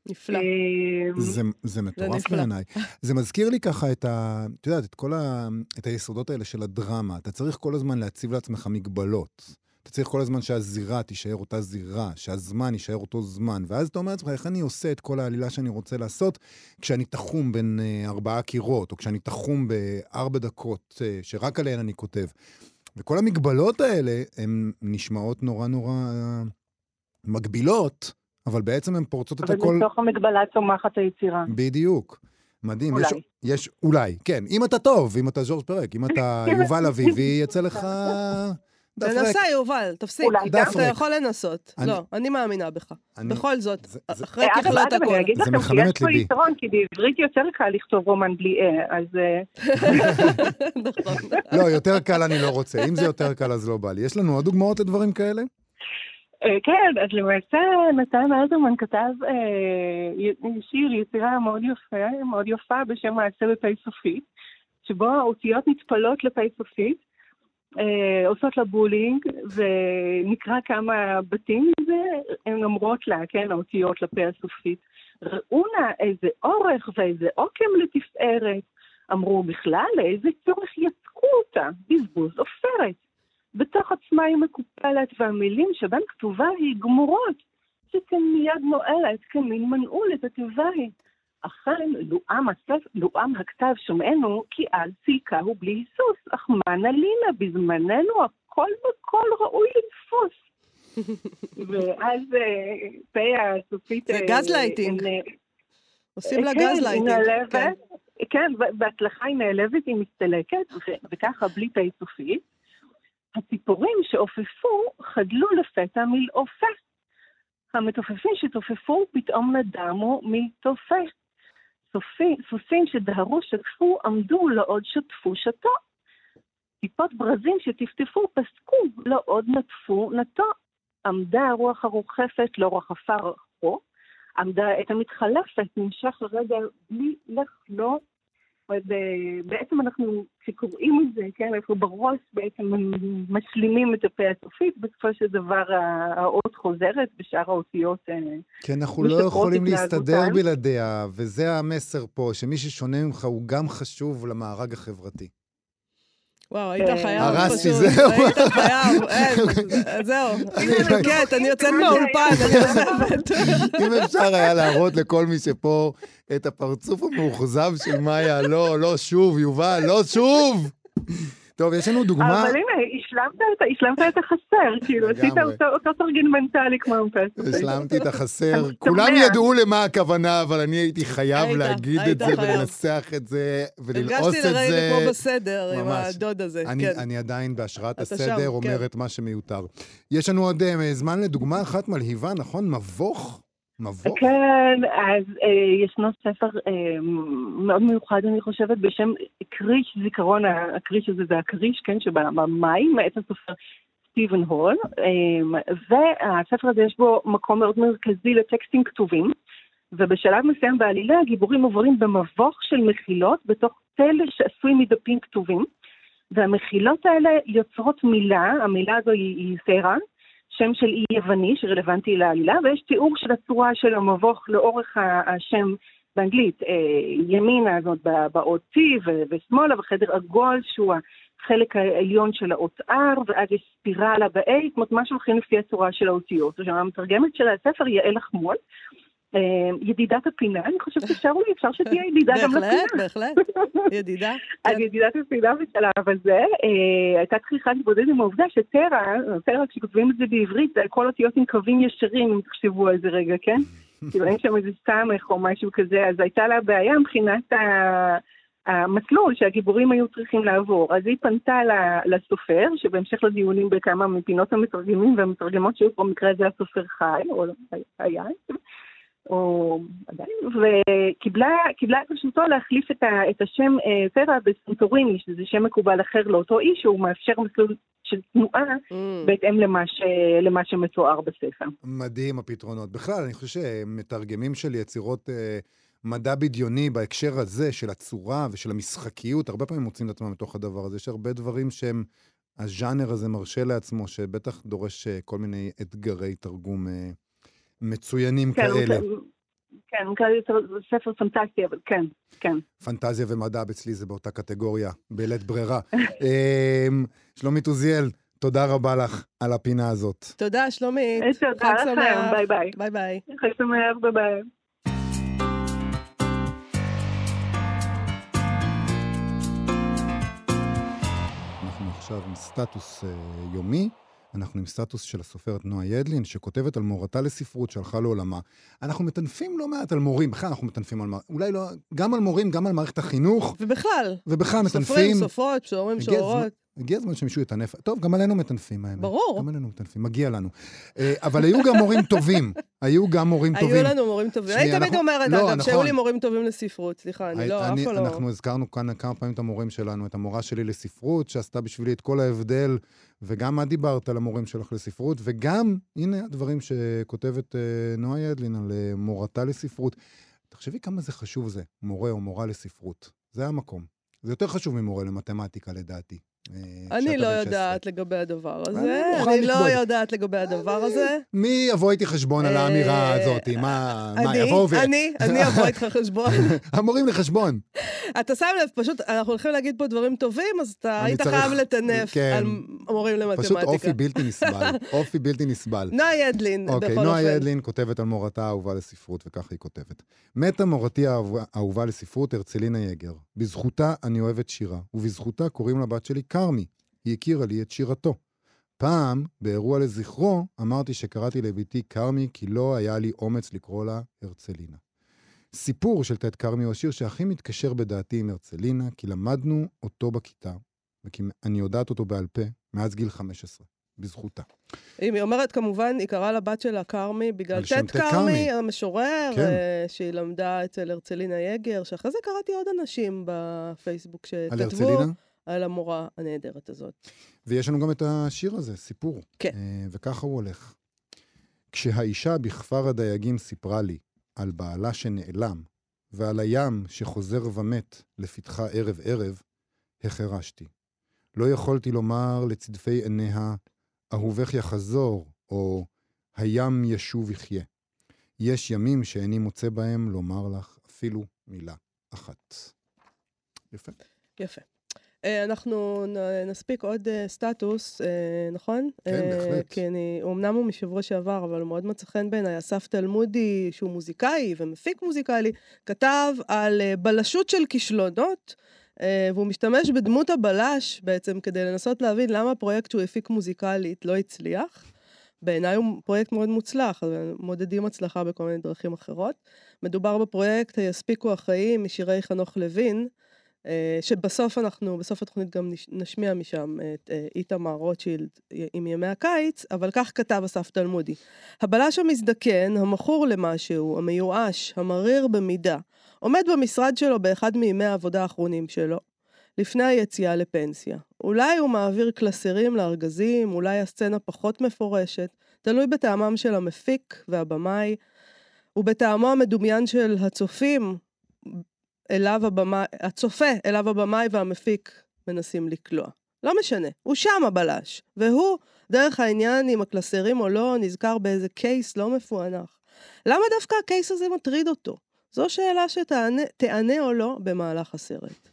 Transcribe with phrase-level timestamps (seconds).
[0.10, 0.38] נפלא.
[0.38, 2.30] אה, זה, זה מטורף.
[2.32, 2.64] בעיניי.
[3.02, 4.46] זה מזכיר לי ככה את ה...
[4.62, 5.48] את יודעת, את כל ה...
[5.80, 7.18] את היסודות האלה של הדרמה.
[7.18, 9.65] אתה צריך כל הזמן להציב לעצמך מגבלות.
[9.86, 13.64] אתה צריך כל הזמן שהזירה תישאר אותה זירה, שהזמן יישאר אותו זמן.
[13.68, 16.40] ואז אתה אומר לעצמך, איך אני עושה את כל העלילה שאני רוצה לעשות
[16.82, 21.94] כשאני תחום בין אה, ארבעה קירות, או כשאני תחום בארבע דקות, אה, שרק עליהן אני
[21.94, 22.26] כותב.
[22.98, 26.44] וכל המגבלות האלה, הן נשמעות נורא נורא אה,
[27.26, 28.14] מגבילות,
[28.48, 29.76] אבל בעצם הן פורצות את אבל הכל...
[29.76, 31.46] מתוך המגבלה צומחת היצירה.
[31.56, 32.20] בדיוק.
[32.64, 32.94] מדהים.
[32.94, 33.06] אולי.
[33.06, 34.44] יש, יש, אולי, כן.
[34.50, 37.88] אם אתה טוב, אם אתה ז'ורג' פרק, אם אתה יובל אביבי, יצא לך.
[39.00, 40.28] תנסה, יובל, תפסיק.
[40.48, 40.82] אתה.
[40.82, 41.74] יכול לנסות.
[41.88, 42.92] לא, אני מאמינה בך.
[43.30, 43.80] בכל זאת,
[44.24, 45.20] אחרי אגב, ככלות אגב, אני הכל.
[45.20, 46.22] אגיד זה לכם מחמם את פה ליבי.
[46.22, 49.42] יתרון, כי בעברית יותר קל לכתוב רומן בלי אה, אז אה,
[50.88, 51.30] נכון.
[51.52, 52.86] לא, יותר קל אני לא רוצה.
[52.90, 54.02] אם זה יותר קל, אז לא בא לי.
[54.02, 55.42] יש לנו עוד דוגמאות לדברים כאלה?
[56.44, 57.58] אה, כן, אז למעשה
[57.96, 64.24] נתן אלתרמן כתב אה, שיר, יצירה מאוד יפה, מאוד יפה בשם מעשה בפה סופית,
[64.84, 66.98] שבו האותיות נטפלות לפה סופית,
[67.80, 72.04] אה, עושות לה בולינג, ונקרא כמה בתים מזה,
[72.46, 74.80] הן אומרות לה, כן, האותיות לפה הסופית,
[75.22, 78.64] ראו נא איזה אורך ואיזה עוקם לתפארת.
[79.12, 81.70] אמרו בכלל, לאיזה צורך יצקו אותה?
[81.90, 82.96] בזבוז עופרת.
[83.56, 87.44] בתוך עצמה היא מקופלת, והמילים שבהן כתובה היא גמורות,
[87.92, 90.90] שכן מיד נועלת, כמין מנעול את התיבה היא.
[91.46, 92.46] אכן, לועם,
[92.96, 99.68] לועם הכתב שומענו, כי אז צילקהו בלי היסוס, אך מה נלינה, בזמננו הכל בכל ראוי
[99.78, 100.46] לתפוס.
[101.70, 104.08] ואז אה, פה הסופית...
[104.08, 105.06] זה אה, גזלייטינג.
[105.06, 105.20] אה,
[106.14, 107.52] עושים לה כן, היא גזלייטינג.
[107.52, 107.74] כן.
[108.30, 112.42] כן, ב- בהצלחה היא נעלבת, היא מסתלקת, וככה בלי פה סופית.
[113.36, 116.68] הציפורים שעופפו חדלו לפתע מלעופה.
[117.74, 121.25] המתופפים שתופפו פתאום נדמו מתופף.
[121.96, 125.70] סופי, סוסים שדהרו שטפו עמדו לעוד שטפו שתו.
[126.82, 130.44] טיפות ברזים שטפטפו פסקו לעוד נטפו נטו.
[131.06, 133.80] עמדה הרוח הרוחפת לא רחפה רחו,
[134.38, 136.56] עמדה את המתחלפת נמשך הרגע
[136.90, 138.04] בלי לחלוף
[138.70, 142.64] ובעצם אנחנו, כשקוראים את זה, כן, אנחנו בראש בעצם
[143.30, 145.64] משלימים את הפה הסופית, בסופו של דבר
[146.18, 148.16] האות חוזרת ושאר האותיות אה,
[148.62, 154.28] כן, אנחנו לא יכולים להסתדר בלעדיה, וזה המסר פה, שמי ששונה ממך הוא גם חשוב
[154.28, 155.28] למארג החברתי.
[156.52, 156.98] וואו, היית כן.
[157.02, 157.36] חייב פשוט.
[157.36, 158.12] הרסתי, זהו.
[158.12, 159.04] היית חייב,
[160.10, 160.30] זהו.
[160.58, 163.32] אני מבקשת, אני יוצאת מהאולפן, אני עוזבת.
[163.82, 165.92] אם אפשר היה להראות לכל מי שפה
[166.36, 170.70] את הפרצוף המאוכזב של מאיה, לא, לא שוב, יובל, לא שוב!
[171.56, 172.42] טוב, יש לנו דוגמה...
[172.42, 172.95] אבל הנה,
[173.72, 175.34] השלמת את החסר, כאילו, עשית
[175.74, 177.56] אותו תרגיל מנטלי כמו המפסט.
[177.56, 178.70] השלמתי את החסר.
[178.80, 184.36] כולם ידעו למה הכוונה, אבל אני הייתי חייב להגיד את זה ולנסח את זה וללעוס
[184.36, 184.50] את זה.
[184.50, 187.00] הרגשתי לרגע כמו בסדר עם הדוד הזה, כן.
[187.00, 188.86] אני עדיין בהשראת הסדר אומר כן.
[188.86, 189.66] את מה שמיותר.
[190.12, 192.72] יש לנו עוד אה, זמן לדוגמה אחת מלהיבה, נכון?
[192.72, 193.42] מבוך?
[193.80, 194.20] מבוך?
[194.20, 196.98] כן, אז אה, ישנו ספר אה,
[197.58, 199.14] מאוד מיוחד, אני חושבת, בשם
[199.50, 203.54] קריש זיכרון, הקריש הזה זה הקריש, כן, שבמים, מאת הסופר
[204.12, 205.60] סטיבן הול, אה,
[205.90, 209.32] והספר הזה יש בו מקום מאוד מרכזי לטקסטים כתובים,
[209.92, 215.66] ובשלב מסוים בעלילה הגיבורים עוברים במבוך של מחילות בתוך תל שעשוי מדפים כתובים,
[216.32, 219.96] והמחילות האלה יוצרות מילה, המילה הזו היא, היא סרע,
[220.50, 225.74] שם של אי יווני שרלוונטי לעלילה, ויש תיאור של הצורה של המבוך לאורך השם
[226.16, 226.76] באנגלית, אה,
[227.28, 228.00] ימינה זאת
[228.34, 228.80] באות T
[229.30, 230.94] ושמאלה, וחדר עגול שהוא
[231.44, 235.92] החלק העליון של האות R, ואז יש ספירלה ב-A, זאת אומרת, מה שהולכים לפי הצורה
[235.92, 236.60] של האותיות.
[236.60, 238.95] עכשיו, המתרגמת של הספר יעל לחמול, אה,
[239.82, 242.68] ידידת הפינה, אני חושבת שאפשר לי, אפשר שתהיה ידידה גם לפינה.
[242.98, 244.34] בהחלט, בהחלט, ידידה.
[244.66, 244.82] אז כן.
[244.82, 250.26] ידידת הפינה בשלב הזה, אה, הייתה צריכה להתמודד עם העובדה שטרה, טרה, כשכותבים את זה
[250.30, 253.60] בעברית, זה כל אותיות עם קווים ישרים, אם תחשבו על זה רגע, כן?
[254.12, 257.44] כאילו אין שם איזה סמך או משהו כזה, אז הייתה לה בעיה מבחינת
[258.66, 260.96] המסלול שהגיבורים היו צריכים לעבור.
[260.96, 261.60] אז היא פנתה
[262.06, 267.46] לסופר, שבהמשך לדיונים בכמה מפינות המתרגמים והמתרגמות שהיו פה, במקרה הזה הסופר חי, או
[268.00, 268.24] היה,
[269.30, 275.64] או עדיין, וקיבלה את רשותו להחליף את, ה, את השם אה, טבע בסנטוריני, שזה שם
[275.64, 278.96] מקובל אחר לאותו איש, שהוא מאפשר מסלול של תנועה mm.
[279.26, 280.02] בהתאם למה, ש,
[280.42, 281.66] למה שמתואר בספר.
[281.84, 282.92] מדהים הפתרונות.
[282.92, 285.30] בכלל, אני חושב שמתרגמים של יצירות...
[285.30, 285.60] אה,
[286.06, 290.86] מדע בדיוני בהקשר הזה של הצורה ושל המשחקיות, הרבה פעמים מוצאים את עצמם בתוך הדבר
[290.86, 290.96] הזה.
[290.96, 292.04] יש הרבה דברים שהם,
[292.60, 297.10] הז'אנר הזה מרשה לעצמו, שבטח דורש אה, כל מיני אתגרי תרגום אה,
[297.90, 298.96] מצוינים כן, כאלה.
[299.88, 300.54] כן, כן,
[300.90, 302.06] ספר פנטסטי, אבל כן,
[302.40, 302.58] כן.
[302.86, 305.80] פנטזיה ומדע אצלי זה באותה קטגוריה, בלית ברירה.
[306.24, 310.26] אמ, שלומית עוזיאל, תודה רבה לך על הפינה הזאת.
[310.38, 311.24] תודה, שלומית.
[311.40, 311.96] תודה לכם,
[312.32, 312.72] ביי ביי.
[312.78, 313.20] ביי ביי.
[313.42, 314.42] חג שמח, ביי ביי.
[322.06, 323.90] עכשיו עם סטטוס uh, יומי.
[324.36, 328.40] אנחנו עם סטטוס של הסופרת נועה ידלין, שכותבת על מורתה לספרות שהלכה לעולמה.
[328.82, 331.10] אנחנו מטנפים לא מעט על מורים, בכלל אנחנו מטנפים על...
[331.30, 331.70] אולי לא...
[331.96, 333.56] גם על מורים, גם על מערכת החינוך.
[333.60, 334.16] ובכלל.
[334.28, 334.82] ובכלל מטנפים.
[334.82, 336.65] סופרים, סופרות, שוערים, שוערות.
[336.78, 337.76] הגיע הזמן שמישהו יטנף.
[337.76, 339.00] טוב, גם עלינו מטנפים, האמת.
[339.00, 339.38] ברור.
[339.40, 340.50] גם עלינו מטנפים, מגיע לנו.
[341.00, 342.54] אה, אבל היו גם מורים טובים.
[342.82, 343.76] היו גם מורים טובים.
[343.76, 344.58] היו לנו מורים טובים.
[344.58, 345.86] אני תמיד אומרת, לא, אגב, שהיו נכון.
[345.86, 347.00] לי מורים טובים לספרות.
[347.00, 348.00] סליחה, אני לא, אף אחד לא...
[348.00, 352.02] אנחנו הזכרנו כאן כמה פעמים את המורים שלנו, את המורה שלי לספרות, שעשתה בשבילי את
[352.02, 352.78] כל ההבדל,
[353.22, 357.62] וגם את דיברת על המורים שלך לספרות, וגם, הנה הדברים שכותבת אה,
[357.98, 359.96] נועה ידלין על אה, מורתה לספרות.
[360.50, 363.12] תחשבי כמה זה חשוב זה, מורה או מורה לספרות.
[363.32, 363.86] זה המקום.
[364.24, 366.20] זה יותר חשוב ממורה למתמטיקה, לדעתי.
[366.54, 371.18] אה, אני לא יודעת לגבי הדבר הזה, אני לא יודעת לגבי הדבר הזה.
[371.34, 373.50] מי יבוא איתי חשבון על האמירה אה, הזאת?
[373.50, 374.82] מה, יבואו ו...
[374.84, 376.32] אני, אני אבוא איתך חשבון.
[376.74, 377.60] המורים לחשבון.
[378.20, 382.12] אתה שם לב, פשוט, אנחנו הולכים להגיד פה דברים טובים, אז אתה היית חייב לטנף
[382.12, 382.34] כן.
[382.38, 382.46] על
[382.90, 383.56] מורים למתמטיקה.
[383.56, 385.90] פשוט אופי בלתי נסבל, אופי בלתי נסבל.
[385.94, 387.04] נועה ידלין, בכל אוקיי, אופן.
[387.04, 390.04] נועה ידלין כותבת על מורתה האהובה לספרות, וככה היא כותבת.
[390.36, 393.14] מתה מורתי האהובה לספרות, הרצלינה יגר.
[393.38, 396.66] בזכותה אני אוהבת שירה, ובזכותה קוראים לבת שלי כרמי.
[397.06, 398.16] היא הכירה לי את שירתו.
[398.78, 404.78] פעם, באירוע לזכרו, אמרתי שקראתי לביתי כרמי כי לא היה לי אומץ לקרוא לה הרצלינה.
[405.54, 410.54] סיפור של ט' כרמי הוא השיר שהכי מתקשר בדעתי עם הרצלינה, כי למדנו אותו בכיתה,
[411.06, 412.42] וכי אני יודעת אותו בעל פה
[412.74, 413.68] מאז גיל 15.
[413.98, 414.42] בזכותה.
[414.98, 419.50] היא אומרת, כמובן, היא קראה לבת שלה כרמי בגלל טט כרמי, המשורר, כן.
[419.86, 424.54] uh, שהיא למדה אצל הרצלינה יגר, שאחרי זה קראתי עוד אנשים בפייסבוק שכתבו...
[424.54, 425.12] על הרצלינה?
[425.46, 427.08] על המורה הנהדרת הזאת.
[427.48, 429.22] ויש לנו גם את השיר הזה, סיפור.
[429.40, 429.50] כן.
[429.50, 430.74] Uh, וככה הוא הולך.
[431.72, 433.98] כשהאישה בכפר הדייגים סיפרה לי
[434.36, 435.64] על בעלה שנעלם,
[436.12, 439.42] ועל הים שחוזר ומת לפתחה ערב-ערב,
[440.04, 440.68] החרשתי.
[441.36, 443.56] לא יכולתי לומר לצדפי עיניה,
[444.14, 445.86] אהובך יחזור, או
[446.36, 447.64] הים ישוב יחיה.
[448.40, 451.76] יש ימים שאיני מוצא בהם לומר לך אפילו מילה
[452.14, 452.56] אחת.
[453.74, 453.92] יפה.
[454.40, 454.62] יפה.
[455.26, 456.06] אה, אנחנו
[456.48, 458.08] נספיק עוד אה, סטטוס, אה,
[458.52, 458.90] נכון?
[459.06, 459.70] כן, בהחלט.
[459.70, 462.58] כי אני, אמנם הוא משבוע שעבר, אבל הוא מאוד מצא חן בעיניי.
[462.58, 465.52] אסף תלמודי, שהוא מוזיקאי ומפיק מוזיקלי,
[465.86, 468.56] כתב על בלשות של כישלונות,
[469.34, 474.92] והוא משתמש בדמות הבלש בעצם כדי לנסות להבין למה הפרויקט שהוא הפיק מוזיקלית לא הצליח.
[475.42, 477.04] בעיניי הוא פרויקט מאוד מוצלח,
[477.40, 479.36] מודדים הצלחה בכל מיני דרכים אחרות.
[479.84, 483.08] מדובר בפרויקט היספיקו החיים משירי חנוך לוין,
[484.02, 488.30] שבסוף אנחנו, בסוף התוכנית גם נשמיע משם את אה, איתמר רוטשילד
[488.74, 491.16] עם ימי הקיץ, אבל כך כתב אסף תלמודי.
[491.62, 495.78] הבלש המזדקן, המכור למשהו, המיואש, המריר במידה,
[496.20, 499.00] עומד במשרד שלו באחד מימי העבודה האחרונים שלו,
[499.58, 500.98] לפני היציאה לפנסיה.
[501.24, 505.30] אולי הוא מעביר קלסרים לארגזים, אולי הסצנה פחות מפורשת,
[505.62, 507.96] תלוי בטעמם של המפיק והבמאי,
[508.76, 510.98] ובטעמו המדומיין של הצופים,
[512.12, 514.92] אליו הבמאי, הצופה אליו הבמאי והמפיק
[515.28, 516.08] מנסים לקלוע.
[516.44, 518.58] לא משנה, הוא שם הבלש, והוא,
[518.92, 522.78] דרך העניין אם הקלסרים או לא, נזכר באיזה קייס לא מפוענח.
[523.26, 524.98] למה דווקא הקייס הזה מטריד אותו?
[525.32, 528.50] זו שאלה שתענה או לא במהלך הסרט.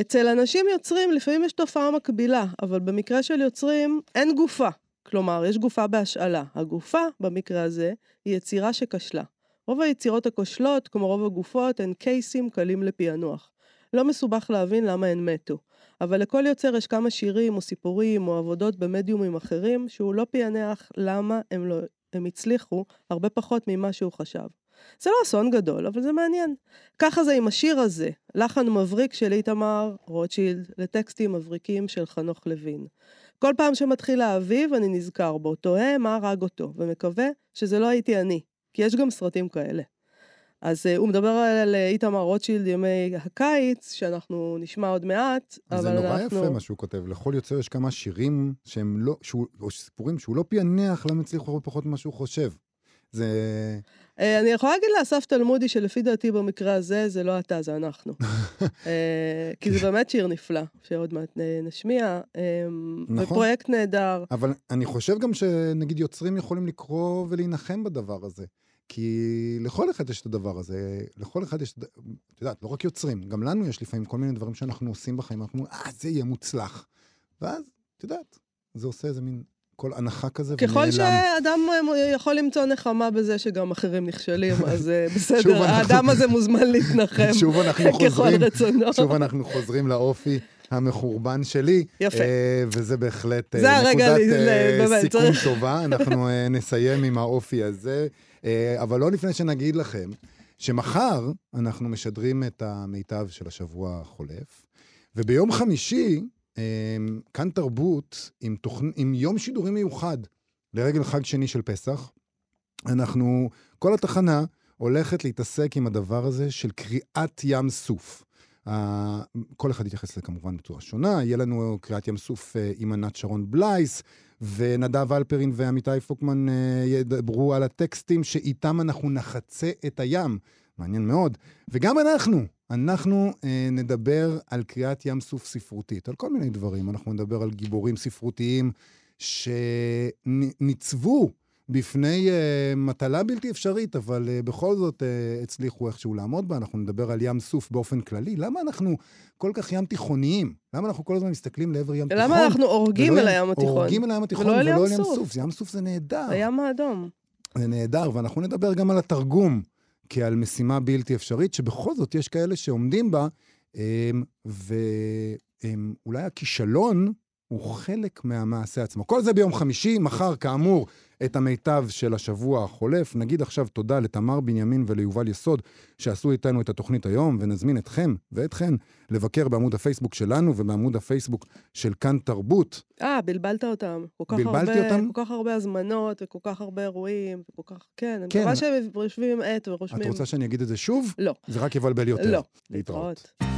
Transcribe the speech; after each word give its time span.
אצל 0.00 0.28
אנשים 0.28 0.66
יוצרים 0.72 1.12
לפעמים 1.12 1.44
יש 1.44 1.52
תופעה 1.52 1.90
מקבילה, 1.90 2.44
אבל 2.62 2.78
במקרה 2.80 3.22
של 3.22 3.40
יוצרים 3.40 4.00
אין 4.14 4.34
גופה. 4.34 4.68
כלומר, 5.02 5.44
יש 5.46 5.58
גופה 5.58 5.86
בהשאלה. 5.86 6.44
הגופה, 6.54 7.02
במקרה 7.20 7.62
הזה, 7.62 7.92
היא 8.24 8.36
יצירה 8.36 8.72
שכשלה. 8.72 9.22
רוב 9.68 9.80
היצירות 9.80 10.26
הכושלות, 10.26 10.88
כמו 10.88 11.06
רוב 11.06 11.24
הגופות, 11.24 11.80
הן 11.80 11.92
קייסים 11.94 12.50
קלים 12.50 12.82
לפענוח. 12.82 13.50
לא 13.92 14.04
מסובך 14.04 14.50
להבין 14.50 14.84
למה 14.84 15.06
הן 15.06 15.24
מתו. 15.28 15.58
אבל 16.00 16.20
לכל 16.20 16.44
יוצר 16.46 16.76
יש 16.76 16.86
כמה 16.86 17.10
שירים 17.10 17.56
או 17.56 17.60
סיפורים 17.60 18.28
או 18.28 18.38
עבודות 18.38 18.76
במדיומים 18.76 19.36
אחרים 19.36 19.88
שהוא 19.88 20.14
לא 20.14 20.26
פענח 20.30 20.88
למה 20.96 21.40
הם, 21.50 21.68
לא, 21.68 21.76
הם 22.12 22.24
הצליחו 22.24 22.84
הרבה 23.10 23.30
פחות 23.30 23.62
ממה 23.66 23.92
שהוא 23.92 24.12
חשב. 24.12 24.46
זה 25.00 25.10
לא 25.10 25.16
אסון 25.22 25.50
גדול, 25.50 25.86
אבל 25.86 26.02
זה 26.02 26.12
מעניין. 26.12 26.54
ככה 26.98 27.24
זה 27.24 27.32
עם 27.32 27.46
השיר 27.46 27.78
הזה, 27.78 28.10
לחן 28.34 28.68
מבריק 28.68 29.14
של 29.14 29.32
איתמר 29.32 29.96
רוטשילד 30.06 30.70
לטקסטים 30.78 31.32
מבריקים 31.32 31.88
של 31.88 32.06
חנוך 32.06 32.40
לוין. 32.46 32.86
כל 33.38 33.52
פעם 33.56 33.74
שמתחיל 33.74 34.20
האביב 34.20 34.74
אני 34.74 34.88
נזכר 34.88 35.38
בו, 35.38 35.54
תוהה 35.54 35.98
מה 35.98 36.16
הרג 36.16 36.42
אותו, 36.42 36.72
ומקווה 36.76 37.28
שזה 37.54 37.78
לא 37.78 37.86
הייתי 37.86 38.20
אני, 38.20 38.40
כי 38.78 38.82
יש 38.82 38.96
גם 38.96 39.10
סרטים 39.10 39.48
כאלה. 39.48 39.82
אז 40.60 40.86
uh, 40.86 40.96
הוא 40.96 41.08
מדבר 41.08 41.28
על 41.28 41.74
איתמר 41.74 42.20
רוטשילד 42.20 42.66
ימי 42.66 43.10
הקיץ, 43.16 43.92
שאנחנו 43.92 44.56
נשמע 44.60 44.88
עוד 44.88 45.04
מעט, 45.04 45.58
אבל 45.70 45.88
אנחנו... 45.88 46.00
זה 46.00 46.08
נורא 46.08 46.20
יפה 46.20 46.50
מה 46.50 46.60
שהוא 46.60 46.76
כותב. 46.78 47.06
לכל 47.08 47.32
יוצר 47.34 47.58
יש 47.58 47.68
כמה 47.68 47.90
שירים 47.90 48.54
שהם 48.64 48.96
לא, 48.98 49.16
שהוא, 49.22 49.46
או 49.60 49.70
סיפורים 49.70 50.18
שהוא 50.18 50.36
לא 50.36 50.44
פענח, 50.48 51.06
למה 51.10 51.20
הצליחו 51.20 51.50
הרבה 51.50 51.60
פחות 51.60 51.86
ממה 51.86 51.96
שהוא 51.96 52.12
חושב. 52.12 52.52
זה... 53.12 53.26
Uh, 54.18 54.22
אני 54.40 54.50
יכולה 54.50 54.72
להגיד 54.72 54.88
לאסף 54.98 55.24
תלמודי 55.24 55.68
שלפי 55.68 56.02
דעתי 56.02 56.32
במקרה 56.32 56.74
הזה, 56.74 57.08
זה 57.08 57.22
לא 57.22 57.38
אתה, 57.38 57.62
זה 57.62 57.76
אנחנו. 57.76 58.14
uh, 58.20 58.64
כי 59.60 59.72
זה 59.72 59.78
באמת 59.90 60.10
שיר 60.10 60.26
נפלא, 60.26 60.62
שעוד 60.82 61.14
מעט 61.14 61.38
נשמיע. 61.62 62.20
Uh, 62.26 62.40
נכון. 63.08 63.24
ופרויקט 63.24 63.68
נהדר. 63.68 64.24
אבל 64.30 64.54
אני 64.70 64.84
חושב 64.84 65.18
גם 65.18 65.34
שנגיד 65.34 65.98
יוצרים 65.98 66.36
יכולים 66.36 66.66
לקרוא 66.66 67.26
ולהנחם 67.30 67.84
בדבר 67.84 68.24
הזה. 68.24 68.44
כי 68.88 69.58
לכל 69.60 69.90
אחד 69.90 70.10
יש 70.10 70.20
את 70.20 70.26
הדבר 70.26 70.58
הזה, 70.58 71.00
לכל 71.16 71.42
אחד 71.42 71.62
יש, 71.62 71.74
את 72.34 72.40
יודעת, 72.40 72.62
לא 72.62 72.68
רק 72.68 72.84
יוצרים, 72.84 73.22
גם 73.22 73.42
לנו 73.42 73.66
יש 73.66 73.82
לפעמים 73.82 74.04
כל 74.04 74.18
מיני 74.18 74.32
דברים 74.32 74.54
שאנחנו 74.54 74.90
עושים 74.90 75.16
בחיים, 75.16 75.42
אנחנו 75.42 75.58
אומרים, 75.58 75.74
אה, 75.74 75.90
זה 75.98 76.08
יהיה 76.08 76.24
מוצלח. 76.24 76.86
ואז, 77.42 77.62
את 77.98 78.02
יודעת, 78.02 78.38
זה 78.74 78.86
עושה 78.86 79.08
איזה 79.08 79.20
מין 79.20 79.42
כל 79.76 79.92
הנחה 79.94 80.30
כזה 80.30 80.54
ונעלם. 80.54 80.70
ככל 80.70 80.90
שאדם 80.90 81.60
יכול 82.14 82.34
למצוא 82.34 82.64
נחמה 82.64 83.10
בזה 83.10 83.38
שגם 83.38 83.70
אחרים 83.70 84.06
נכשלים, 84.06 84.54
אז 84.72 84.88
אה, 84.88 85.06
בסדר, 85.14 85.62
האדם 85.62 86.08
הזה 86.08 86.26
מוזמן 86.26 86.70
להתנחם 86.70 87.30
ככל 88.06 88.34
רצונו. 88.40 88.92
שוב 88.92 89.12
אנחנו 89.12 89.44
חוזרים 89.44 89.88
לאופי. 89.88 90.38
המחורבן 90.70 91.44
שלי. 91.44 91.84
יפה. 92.00 92.18
אה, 92.18 92.64
וזה 92.72 92.96
בהחלט 92.96 93.56
אה, 93.56 93.90
נקודת 93.90 94.16
באמת, 94.78 95.00
סיכום 95.00 95.20
צריך... 95.20 95.44
טובה. 95.44 95.84
אנחנו 95.84 96.28
אה, 96.28 96.48
נסיים 96.48 97.04
עם 97.04 97.18
האופי 97.18 97.62
הזה. 97.62 98.08
אה, 98.44 98.82
אבל 98.82 99.00
לא 99.00 99.10
לפני 99.10 99.32
שנגיד 99.32 99.76
לכם 99.76 100.10
שמחר 100.58 101.32
אנחנו 101.54 101.88
משדרים 101.88 102.44
את 102.44 102.62
המיטב 102.62 103.28
של 103.28 103.48
השבוע 103.48 104.00
החולף, 104.00 104.66
וביום 105.16 105.52
חמישי, 105.52 106.20
אה, 106.58 106.96
כאן 107.34 107.50
תרבות 107.50 108.30
עם, 108.40 108.56
תוכנ... 108.56 108.90
עם 108.96 109.14
יום 109.14 109.38
שידורים 109.38 109.74
מיוחד 109.74 110.18
לרגל 110.74 111.04
חג 111.04 111.24
שני 111.24 111.46
של 111.46 111.62
פסח. 111.62 112.10
אנחנו, 112.86 113.50
כל 113.78 113.94
התחנה 113.94 114.44
הולכת 114.76 115.24
להתעסק 115.24 115.76
עם 115.76 115.86
הדבר 115.86 116.26
הזה 116.26 116.50
של 116.50 116.70
קריאת 116.70 117.40
ים 117.44 117.70
סוף. 117.70 118.24
כל 119.56 119.70
אחד 119.70 119.86
יתייחס 119.86 120.12
לזה 120.12 120.22
כמובן 120.22 120.56
בצורה 120.56 120.80
שונה. 120.80 121.24
יהיה 121.24 121.36
לנו 121.36 121.78
קריאת 121.80 122.08
ים 122.08 122.16
סוף 122.16 122.56
uh, 122.56 122.58
עם 122.78 122.92
ענת 122.92 123.16
שרון 123.16 123.50
בלייס, 123.50 124.02
ונדב 124.56 125.12
אלפרין 125.12 125.52
ועמיתי 125.54 126.00
פוקמן 126.06 126.48
uh, 126.48 126.52
ידברו 126.86 127.54
על 127.54 127.62
הטקסטים 127.62 128.24
שאיתם 128.24 128.80
אנחנו 128.80 129.10
נחצה 129.10 129.70
את 129.86 130.00
הים. 130.00 130.38
מעניין 130.78 131.06
מאוד. 131.06 131.38
וגם 131.68 131.98
אנחנו, 131.98 132.42
אנחנו 132.70 133.30
uh, 133.30 133.44
נדבר 133.72 134.38
על 134.46 134.62
קריאת 134.62 135.06
ים 135.06 135.20
סוף 135.20 135.46
ספרותית, 135.46 136.08
על 136.08 136.14
כל 136.14 136.32
מיני 136.32 136.50
דברים. 136.50 136.90
אנחנו 136.90 137.12
נדבר 137.12 137.42
על 137.42 137.50
גיבורים 137.50 137.96
ספרותיים 137.96 138.72
שניצבו 140.26 141.30
בפני 141.68 142.28
uh, 142.28 142.76
מטלה 142.76 143.22
בלתי 143.22 143.50
אפשרית, 143.50 143.96
אבל 143.96 144.28
uh, 144.28 144.42
בכל 144.46 144.76
זאת 144.76 145.02
uh, 145.02 145.42
הצליחו 145.42 145.88
איכשהו 145.88 146.14
לעמוד 146.14 146.48
בה. 146.48 146.56
אנחנו 146.56 146.78
נדבר 146.78 147.10
על 147.10 147.22
ים 147.22 147.40
סוף 147.40 147.70
באופן 147.70 148.00
כללי. 148.00 148.36
למה 148.36 148.60
אנחנו 148.60 148.96
כל 149.36 149.50
כך 149.54 149.72
ים 149.72 149.86
תיכוניים? 149.86 150.54
למה 150.74 150.88
אנחנו 150.88 151.04
כל 151.04 151.16
הזמן 151.16 151.30
מסתכלים 151.30 151.72
לעבר 151.72 151.94
ים 151.94 152.08
תיכון? 152.08 152.24
למה 152.24 152.44
אנחנו 152.44 152.64
הורגים 152.64 153.18
אל 153.18 153.28
הים 153.28 153.50
התיכון? 153.50 153.70
הורגים 153.70 154.04
אל 154.04 154.10
הים 154.10 154.22
התיכון 154.22 154.46
ולא 154.46 154.86
אל 154.86 154.92
ים 154.92 155.04
סוף. 155.04 155.36
ים 155.36 155.50
סוף 155.50 155.70
זה 155.70 155.80
נהדר. 155.80 156.26
הים 156.30 156.60
האדום. 156.60 157.08
זה 157.58 157.66
נהדר, 157.66 158.10
ואנחנו 158.14 158.40
נדבר 158.40 158.74
גם 158.74 158.90
על 158.90 158.98
התרגום 158.98 159.62
כעל 160.08 160.34
משימה 160.34 160.80
בלתי 160.80 161.14
אפשרית, 161.14 161.54
שבכל 161.54 161.94
זאת 161.94 162.14
יש 162.14 162.28
כאלה 162.28 162.56
שעומדים 162.56 163.10
בה, 163.10 163.28
ואולי 164.44 166.22
הכישלון 166.22 167.12
הוא 167.48 167.60
חלק 167.74 168.24
מהמעשה 168.24 168.82
עצמו. 168.82 169.06
כל 169.06 169.22
זה 169.22 169.32
ביום 169.32 169.52
חמישי, 169.52 169.98
מחר, 169.98 170.36
כאמור, 170.36 170.86
את 171.24 171.36
המיטב 171.36 171.84
של 171.88 172.14
השבוע 172.14 172.64
החולף. 172.64 173.16
נגיד 173.16 173.42
עכשיו 173.42 173.66
תודה 173.72 174.00
לתמר 174.00 174.40
בנימין 174.40 174.84
וליובל 174.86 175.28
יסוד, 175.28 175.62
שעשו 175.98 176.30
איתנו 176.30 176.60
את 176.60 176.68
התוכנית 176.68 177.06
היום, 177.06 177.38
ונזמין 177.40 177.78
אתכם 177.78 178.14
ואתכן 178.32 178.74
לבקר 179.10 179.48
בעמוד 179.48 179.74
הפייסבוק 179.74 180.14
שלנו 180.14 180.52
ובעמוד 180.56 180.96
הפייסבוק 180.96 181.46
של 181.74 181.92
כאן 182.00 182.18
תרבות. 182.18 182.82
אה, 183.02 183.20
בלבלת 183.22 183.64
אותם. 183.64 184.04
כל 184.16 184.24
כך 184.28 184.36
בלבלתי 184.36 184.70
הרבה, 184.70 184.94
אותם? 184.94 185.12
כל 185.12 185.24
כך 185.24 185.30
הרבה 185.30 185.54
הזמנות, 185.54 186.22
וכל 186.22 186.38
כך 186.42 186.60
הרבה 186.60 186.82
אירועים, 186.82 187.42
וכל 187.50 187.62
כך... 187.74 187.86
כן, 187.96 188.18
אני 188.20 188.28
כן, 188.30 188.38
מקווה 188.38 188.56
שהם 188.56 188.84
יושבים 188.94 189.32
עם 189.32 189.42
עט 189.42 189.62
את 189.62 189.68
ורושמים... 189.68 190.08
רוצה 190.08 190.26
שאני 190.26 190.44
אגיד 190.44 190.62
את 190.62 190.68
זה 190.68 190.76
שוב? 190.76 191.14
לא. 191.18 191.34
זה 191.46 191.60
רק 191.60 191.74
יבלבל 191.74 192.08
יותר. 192.08 192.30
לא. 192.30 192.42
להתראות. 192.70 193.32
להתראות. 193.40 193.57